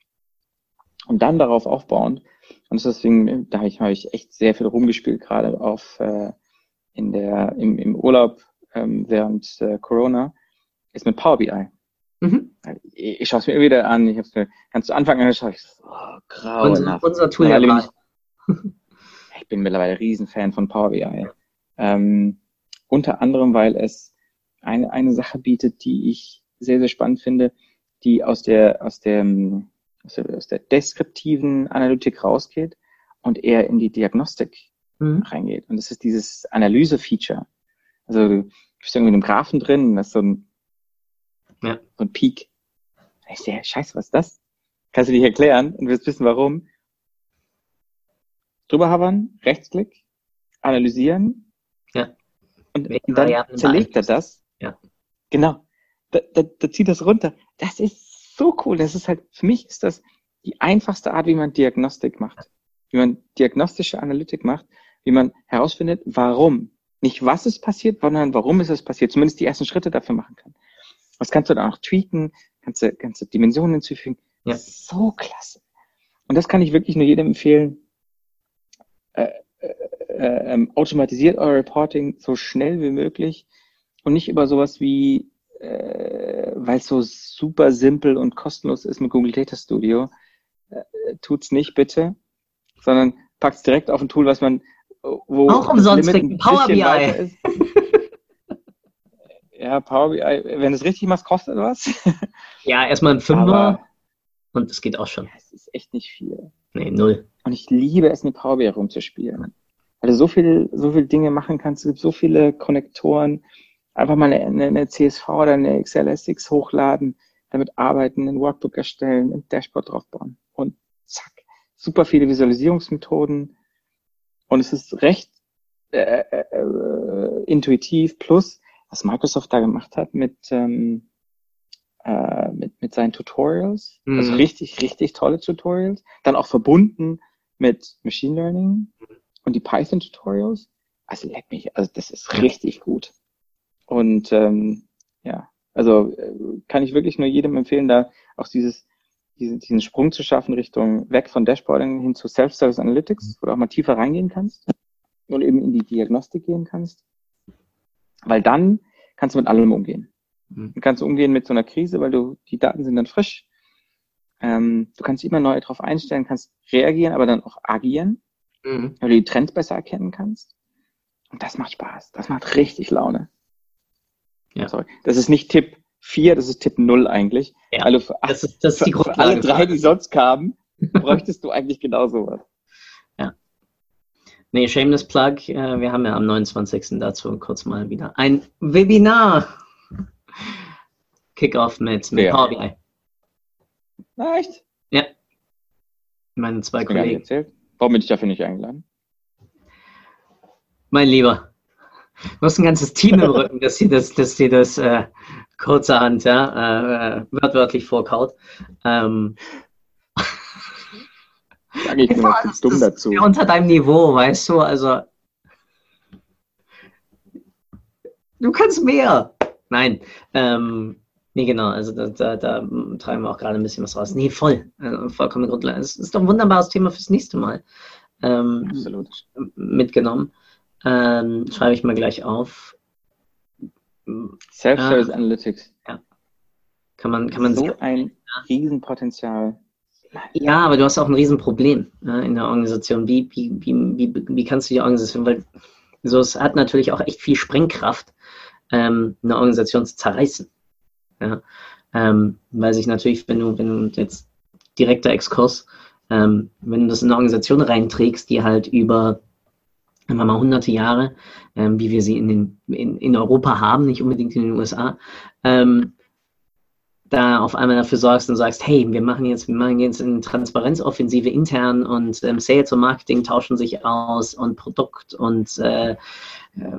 [1.06, 2.22] Und dann darauf aufbauen.
[2.70, 6.32] Und deswegen, da habe ich, hab ich echt sehr viel rumgespielt, gerade auf äh,
[6.94, 8.42] in der, im, im Urlaub
[8.74, 10.34] ähm, während äh, Corona,
[10.94, 11.68] ist mit Power BI.
[12.20, 12.56] Mhm.
[12.94, 14.08] Ich, ich schaue es mir wieder an.
[14.08, 15.54] Ich habe es mir ganz zu Anfang angeschaut.
[15.56, 17.04] Ich so, oh, grauenhaft.
[17.04, 17.90] Unser, unser Tool ja, ich,
[19.42, 21.28] ich bin mittlerweile Riesenfan von Power BI.
[21.78, 22.40] Ähm,
[22.88, 24.16] unter anderem, weil es
[24.62, 27.52] eine, eine Sache bietet, die ich sehr, sehr spannend finde,
[28.04, 29.26] die aus der, aus der,
[30.04, 32.78] aus der, aus der deskriptiven Analytik rausgeht
[33.22, 34.58] und eher in die Diagnostik
[35.00, 35.24] mhm.
[35.24, 35.70] reingeht.
[35.70, 37.48] Und das ist dieses Analyse-Feature.
[38.06, 38.50] Also du
[38.80, 40.50] bist irgendwie in einem Graphen drin, das ist so ein,
[41.62, 41.80] ja.
[41.98, 42.50] so ein Peak.
[43.30, 44.42] Ich sehe, scheiße, was ist das?
[44.92, 46.68] Kannst du dich erklären und wirst wissen, warum.
[48.68, 50.04] Drüber hovern, Rechtsklick,
[50.62, 51.52] analysieren.
[51.94, 52.16] Ja.
[52.74, 54.44] Und, und dann zerlegt er das.
[54.60, 54.78] Ja.
[55.30, 55.66] Genau.
[56.12, 57.34] Da, da, da zieht das runter.
[57.58, 58.78] Das ist so cool.
[58.78, 60.02] Das ist halt, für mich ist das
[60.46, 62.50] die einfachste Art, wie man Diagnostik macht.
[62.90, 64.66] Wie man diagnostische Analytik macht
[65.04, 66.72] wie man herausfindet, warum.
[67.02, 69.12] Nicht was ist passiert, sondern warum ist es passiert.
[69.12, 70.54] Zumindest die ersten Schritte dafür machen kann.
[71.20, 72.32] Was kannst du dann auch tweaken,
[72.62, 74.18] kannst du ganze Dimensionen hinzufügen.
[74.46, 74.56] Ja.
[74.56, 75.62] So klasse.
[76.28, 77.90] Und das kann ich wirklich nur jedem empfehlen.
[79.14, 79.30] Äh,
[79.60, 79.68] äh,
[80.08, 83.48] äh, ähm, automatisiert euer Reporting so schnell wie möglich
[84.04, 85.30] und nicht über sowas wie,
[85.60, 90.10] äh, weil es so super simpel und kostenlos ist mit Google Data Studio,
[90.70, 90.84] äh,
[91.22, 92.16] tut's nicht bitte,
[92.82, 94.62] sondern packt's direkt auf ein Tool, was man
[95.04, 96.80] wo auch umsonst kriegt, Power BI.
[99.60, 101.94] ja, Power BI, wenn du es richtig machst, kostet was.
[102.64, 103.82] ja, erstmal ein Fünfer
[104.54, 105.30] und es geht auch schon.
[105.36, 106.52] Es ist echt nicht viel.
[106.74, 107.28] Nee, null.
[107.44, 109.54] Und ich liebe es, mit Power BI rumzuspielen.
[110.00, 113.44] Weil du so viel, so viel Dinge machen kannst, es gibt so viele Konnektoren,
[113.94, 117.18] einfach mal eine, eine CSV oder eine XLSX hochladen,
[117.50, 120.76] damit arbeiten, ein Workbook erstellen, ein Dashboard draufbauen und
[121.06, 121.32] zack.
[121.76, 123.58] Super viele Visualisierungsmethoden,
[124.54, 125.32] und es ist recht
[125.92, 128.20] äh, äh, äh, intuitiv.
[128.20, 131.10] Plus, was Microsoft da gemacht hat mit, ähm,
[132.04, 134.00] äh, mit, mit seinen Tutorials.
[134.06, 134.20] Mhm.
[134.20, 136.04] Also richtig, richtig tolle Tutorials.
[136.22, 137.20] Dann auch verbunden
[137.58, 138.94] mit Machine Learning
[139.44, 140.70] und die Python Tutorials.
[141.08, 143.12] Also leck mich, also das ist richtig gut.
[143.94, 144.88] Und ähm,
[145.24, 148.86] ja, also äh, kann ich wirklich nur jedem empfehlen, da auch dieses
[149.40, 153.54] diesen, diesen Sprung zu schaffen Richtung weg von Dashboarding hin zu Self-Service Analytics, wo du
[153.54, 154.68] auch mal tiefer reingehen kannst
[155.28, 157.04] und eben in die Diagnostik gehen kannst.
[158.24, 158.80] Weil dann
[159.16, 160.14] kannst du mit allem umgehen.
[160.50, 160.74] Mhm.
[160.74, 163.46] Du kannst umgehen mit so einer Krise, weil du, die Daten sind dann frisch.
[164.40, 168.22] Ähm, du kannst immer neu darauf einstellen, kannst reagieren, aber dann auch agieren,
[168.64, 168.96] mhm.
[169.00, 170.56] weil du die Trends besser erkennen kannst.
[171.30, 172.12] Und das macht Spaß.
[172.12, 173.30] Das macht richtig Laune.
[174.54, 174.70] Ja.
[174.70, 174.86] Sorry.
[175.04, 177.54] Das ist nicht Tipp 4, das ist Tipp 0 eigentlich.
[177.72, 181.44] Ja, also für, das ist, das ist die für, alle drei, die sonst kamen, bräuchtest
[181.44, 182.42] du eigentlich genau sowas.
[183.18, 183.34] Ja.
[184.52, 187.00] Nee, Shameless Plug, äh, wir haben ja am 29.
[187.00, 189.48] dazu kurz mal wieder ein Webinar.
[191.36, 192.36] Kickoff mit, mit ja.
[192.36, 192.76] Power BI.
[194.38, 194.64] Echt?
[194.92, 195.06] Ja.
[196.36, 197.24] Meine zwei Kollegen.
[197.78, 198.84] Warum bin ich dafür nicht eingeladen?
[200.90, 201.53] Mein Lieber,
[202.24, 205.06] du hast ein ganzes Team im Rücken, dass dir das, dass dir das äh,
[205.58, 208.34] kurzerhand ja, äh, wörtwörtlich vorkaut.
[208.84, 209.36] Ähm,
[211.86, 213.10] Sag ich bin das dumm dazu.
[213.12, 214.60] unter deinem Niveau, weißt du?
[214.60, 215.02] Also,
[218.40, 219.34] du kannst mehr.
[219.70, 220.02] Nein,
[220.36, 220.98] ähm,
[221.34, 222.60] nee, genau, also da, da, da
[223.00, 224.14] treiben wir auch gerade ein bisschen was raus.
[224.14, 225.84] Nee, voll, äh, vollkommen grundlegend.
[225.84, 227.64] Es ist doch ein wunderbares Thema fürs nächste Mal.
[228.22, 229.10] Ähm, Absolut.
[229.56, 230.32] mitgenommen.
[230.86, 232.76] Ähm, schreibe ich mal gleich auf.
[234.52, 235.14] Self-Service Ah.
[235.14, 235.74] Analytics.
[236.98, 238.12] Kann man, kann man so sich, ein
[238.48, 239.58] Riesenpotenzial.
[240.34, 243.08] ja, aber du hast auch ein Riesenproblem äh, in der Organisation.
[243.08, 245.44] Wie, wie, wie, wie, wie kannst du die Organisation, weil
[246.04, 248.14] so, es hat natürlich auch echt viel Sprengkraft,
[248.72, 250.50] ähm, eine Organisation zu zerreißen.
[251.20, 251.42] Ja?
[251.94, 254.28] Ähm, weil sich natürlich, wenn du, wenn du jetzt
[254.78, 255.66] direkter Exkurs,
[256.10, 259.22] ähm, wenn du das in eine Organisation reinträgst, die halt über
[260.08, 261.16] wir mal hunderte Jahre,
[261.56, 264.98] ähm, wie wir sie in, den, in, in Europa haben, nicht unbedingt in den USA,
[265.44, 265.94] ähm,
[267.14, 270.20] da auf einmal dafür sorgst und sagst, hey, wir machen jetzt, wir machen jetzt eine
[270.20, 275.96] Transparenzoffensive intern und ähm, Sales und Marketing tauschen sich aus und Produkt und äh, äh,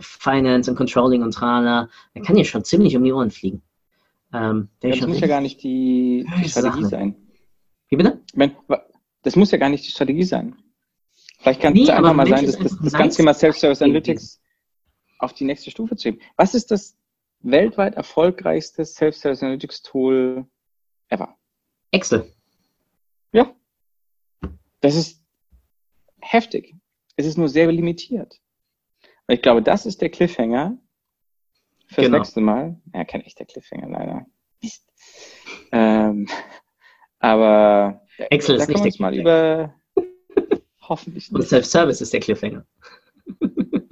[0.01, 3.63] Finance und Controlling und Trala, da kann ja schon ziemlich um die Ohren fliegen.
[4.33, 6.67] Ähm, das muss ja gar nicht die, die Sache.
[6.67, 7.17] Strategie sein.
[7.89, 8.21] Wie bitte?
[9.23, 10.57] Das muss ja gar nicht die Strategie sein.
[11.45, 12.93] Vielleicht kann es einfach mal sein, das, das nice.
[12.95, 14.41] ganze Thema Self-Service Analytics
[15.19, 16.21] auf die nächste Stufe zu heben.
[16.37, 16.97] Was ist das
[17.41, 20.47] weltweit erfolgreichste Self-Service Analytics Tool
[21.11, 21.37] ever?
[21.91, 22.33] Excel.
[23.33, 23.55] Ja.
[24.81, 25.23] Das ist
[26.23, 26.77] heftig.
[27.17, 28.41] Es ist nur sehr limitiert.
[29.27, 30.79] Und ich glaube, das ist der Cliffhanger
[31.89, 32.17] fürs Genau.
[32.17, 32.81] nächste Mal.
[32.95, 34.27] Ja, kein echter Cliffhanger, leider.
[35.73, 36.27] Ähm,
[37.19, 39.75] aber Excel da ist nicht mal über
[40.89, 41.49] hoffentlich Und nicht.
[41.49, 42.65] Self-Service ist der Cliffhanger.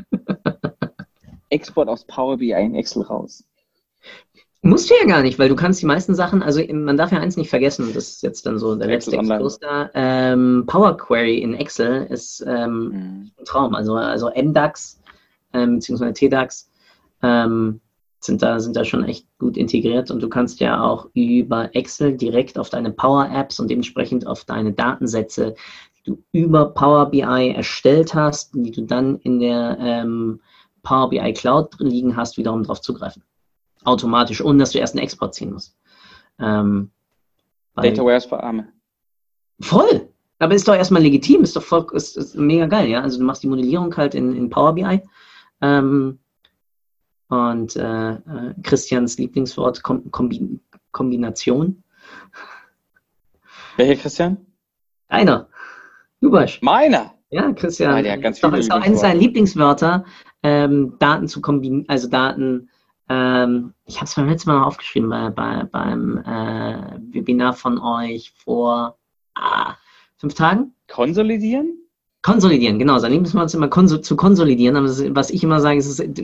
[1.50, 3.44] Export aus Power BI in Excel raus.
[4.64, 7.18] Musst du ja gar nicht, weil du kannst die meisten Sachen, also man darf ja
[7.18, 9.16] eins nicht vergessen, und das ist jetzt dann so der letzte.
[9.16, 13.30] Exkurs da, ähm, Power Query in Excel ist ähm, Mhm.
[13.38, 13.74] ein Traum.
[13.74, 15.00] Also, also MDAX
[15.52, 16.70] ähm, beziehungsweise TDAX
[17.22, 17.80] ähm,
[18.20, 22.16] sind, da, sind da schon echt gut integriert und du kannst ja auch über Excel
[22.16, 25.56] direkt auf deine Power Apps und dementsprechend auf deine Datensätze,
[26.04, 30.40] du über Power BI erstellt hast, die du dann in der ähm,
[30.82, 33.22] Power BI Cloud liegen hast, wiederum darauf zugreifen.
[33.84, 35.76] Automatisch, ohne dass du erst einen Export ziehen musst.
[36.38, 36.90] Ähm,
[37.74, 38.68] Data Warehouse für Arme.
[39.60, 40.08] Voll!
[40.38, 43.00] Aber ist doch erstmal legitim, ist doch voll, ist, ist mega geil, ja.
[43.00, 45.00] Also du machst die Modellierung halt in, in Power BI.
[45.60, 46.18] Ähm,
[47.28, 51.82] und äh, äh, Christians Lieblingswort Kom Kombi Kombination.
[53.76, 54.44] Welcher Christian?
[55.08, 55.48] Einer.
[56.22, 56.62] Lubasch.
[56.62, 57.14] Meiner.
[57.30, 57.92] Ja, Christian.
[57.92, 60.04] Ah, der hat ganz ist doch, ist doch eines seiner Lieblingswörter,
[60.42, 62.70] ähm, Daten zu kombinieren, also Daten.
[63.08, 67.78] Ähm, ich habe es beim letzten Mal noch aufgeschrieben bei, bei, beim äh, Webinar von
[67.78, 68.96] euch vor
[69.34, 69.74] ah,
[70.16, 70.74] fünf Tagen.
[70.88, 71.78] Konsolidieren?
[72.22, 72.98] Konsolidieren, genau.
[72.98, 74.76] Sein Lieblingswort ist immer konso zu konsolidieren.
[74.76, 76.20] Aber ist, was ich immer sage, ist, es ist,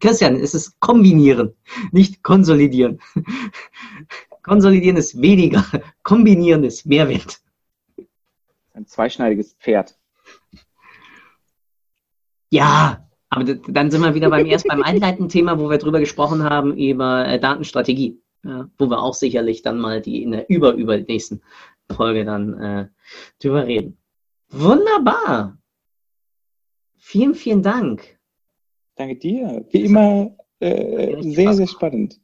[0.00, 1.54] Christian, es ist kombinieren,
[1.92, 3.00] nicht konsolidieren.
[4.42, 5.64] konsolidieren ist weniger,
[6.02, 7.40] kombinieren ist Mehrwert.
[8.80, 9.98] Ein zweischneidiges Pferd.
[12.48, 16.42] Ja, aber dann sind wir wieder beim erst beim einleitenden Thema, wo wir drüber gesprochen
[16.42, 18.22] haben, über äh, Datenstrategie.
[18.42, 21.42] Ja, wo wir auch sicherlich dann mal die in der über, über nächsten
[21.92, 22.88] Folge dann äh,
[23.38, 23.98] drüber reden.
[24.48, 25.58] Wunderbar.
[26.96, 28.18] Vielen, vielen Dank.
[28.94, 29.66] Danke dir.
[29.70, 32.18] Wie immer äh, sehr, sehr spannend.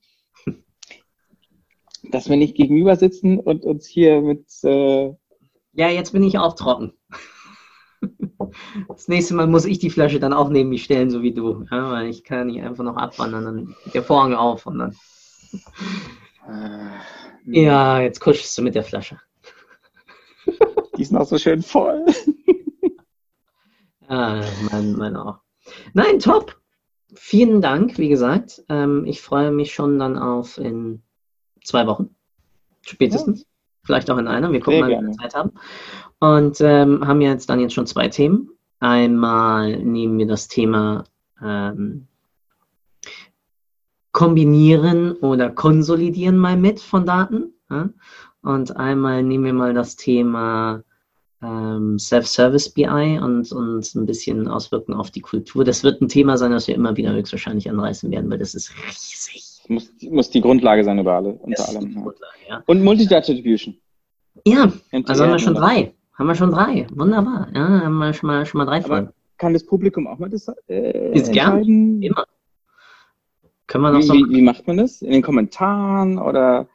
[2.10, 5.12] Dass wir nicht gegenüber sitzen und uns hier mit äh,
[5.76, 6.92] Ja, jetzt bin ich auch trocken.
[8.88, 11.66] Das nächste Mal muss ich die Flasche dann auch neben mich stellen, so wie du.
[11.70, 14.96] Ja, weil ich kann nicht einfach noch abwandern, dann geht der Vorhang auf und dann.
[16.48, 19.18] äh, Ja, jetzt kuschelst du mit der Flasche.
[20.96, 22.06] Die ist noch so schön voll.
[24.08, 25.40] Ah, mein, mein auch.
[25.92, 26.60] Nein, top.
[27.14, 28.62] Vielen Dank, wie gesagt.
[28.68, 31.02] Ähm, ich freue mich schon dann auf in
[31.64, 32.14] zwei Wochen.
[32.82, 33.46] Spätestens.
[33.86, 34.52] Vielleicht auch in einer.
[34.52, 35.12] Wir gucken Sehr mal, wie wir.
[35.12, 35.52] Zeit haben.
[36.18, 38.50] Und ähm, haben jetzt dann jetzt schon zwei Themen.
[38.80, 41.04] Einmal nehmen wir das Thema
[41.42, 42.08] ähm,
[44.12, 47.54] kombinieren oder konsolidieren mal mit von Daten.
[47.70, 47.90] Ja?
[48.42, 50.82] Und einmal nehmen wir mal das Thema
[51.42, 55.64] ähm, Self-Service BI und, und ein bisschen auswirken auf die Kultur.
[55.64, 58.72] Das wird ein Thema sein, das wir immer wieder höchstwahrscheinlich anreißen werden, weil das ist
[58.86, 59.42] riesig.
[59.68, 62.12] Muss, muss die Grundlage sein über alle, Das unter die allem.
[62.48, 62.62] Ja.
[62.66, 63.76] Und Multidata Attribution.
[64.46, 65.92] ja, MTR also haben wir schon drei.
[66.14, 66.86] Haben wir schon drei.
[66.94, 67.48] Wunderbar.
[67.52, 69.10] Ja, haben wir schon mal, schon mal drei Folgen.
[69.38, 72.00] Kann das Publikum auch mal das äh, Ist gern.
[72.00, 72.24] Immer.
[73.66, 75.02] Können wir noch wie, so wie, wie macht man das?
[75.02, 76.68] In den Kommentaren oder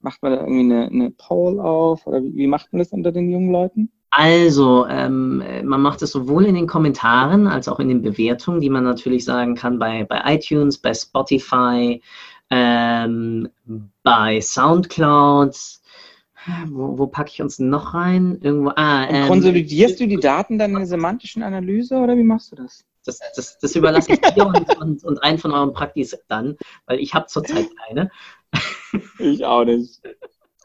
[0.00, 2.06] macht man da irgendwie eine, eine Poll auf?
[2.06, 3.92] Oder wie, wie macht man das unter den jungen Leuten?
[4.10, 8.70] Also, ähm, man macht es sowohl in den Kommentaren als auch in den Bewertungen, die
[8.70, 12.02] man natürlich sagen kann bei, bei iTunes, bei Spotify,
[12.50, 13.48] ähm,
[14.02, 15.54] bei Soundcloud.
[16.68, 18.38] Wo, wo packe ich uns noch rein?
[18.40, 18.72] Irgendwo.
[18.76, 22.56] Ah, ähm, konsolidierst du die Daten dann in der semantischen Analyse oder wie machst du
[22.56, 22.84] das?
[23.04, 26.56] Das, das, das überlasse ich dir und, und, und einen von euren Praktis dann,
[26.86, 28.10] weil ich habe zurzeit keine.
[29.18, 30.00] Ich auch nicht.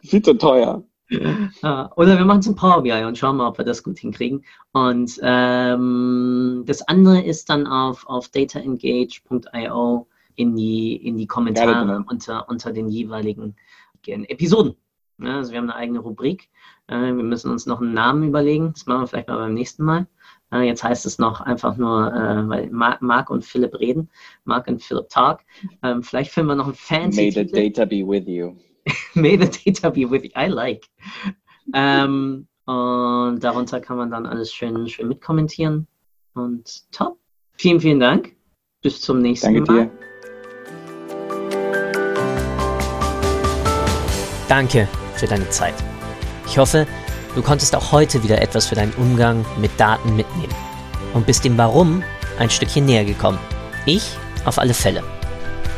[0.01, 0.83] Viel zu teuer.
[1.95, 4.43] Oder wir machen es in Power BI und schauen mal, ob wir das gut hinkriegen.
[4.71, 12.03] Und ähm, das andere ist dann auf, auf dataengage.io in die, in die Kommentare ja,
[12.07, 13.55] unter, unter den jeweiligen
[14.05, 14.75] Episoden.
[15.19, 16.49] Ja, also wir haben eine eigene Rubrik.
[16.87, 18.73] Äh, wir müssen uns noch einen Namen überlegen.
[18.73, 20.07] Das machen wir vielleicht mal beim nächsten Mal.
[20.51, 24.09] Äh, jetzt heißt es noch einfach nur, äh, weil Mark und Philipp reden.
[24.43, 25.41] Mark und Philipp talk.
[25.81, 28.55] Ähm, vielleicht finden wir noch ein fancy May the data be with you.
[29.13, 30.31] May the data be with you.
[30.35, 30.85] I like.
[31.73, 35.87] Ähm, und darunter kann man dann alles schön, schön mitkommentieren.
[36.33, 37.17] Und top.
[37.57, 38.35] Vielen, vielen Dank.
[38.81, 39.85] Bis zum nächsten Danke Mal.
[39.85, 39.91] Dir.
[44.49, 45.75] Danke für deine Zeit.
[46.45, 46.85] Ich hoffe,
[47.35, 50.53] du konntest auch heute wieder etwas für deinen Umgang mit Daten mitnehmen
[51.13, 52.03] und bist dem Warum
[52.39, 53.39] ein Stückchen näher gekommen.
[53.85, 55.03] Ich auf alle Fälle.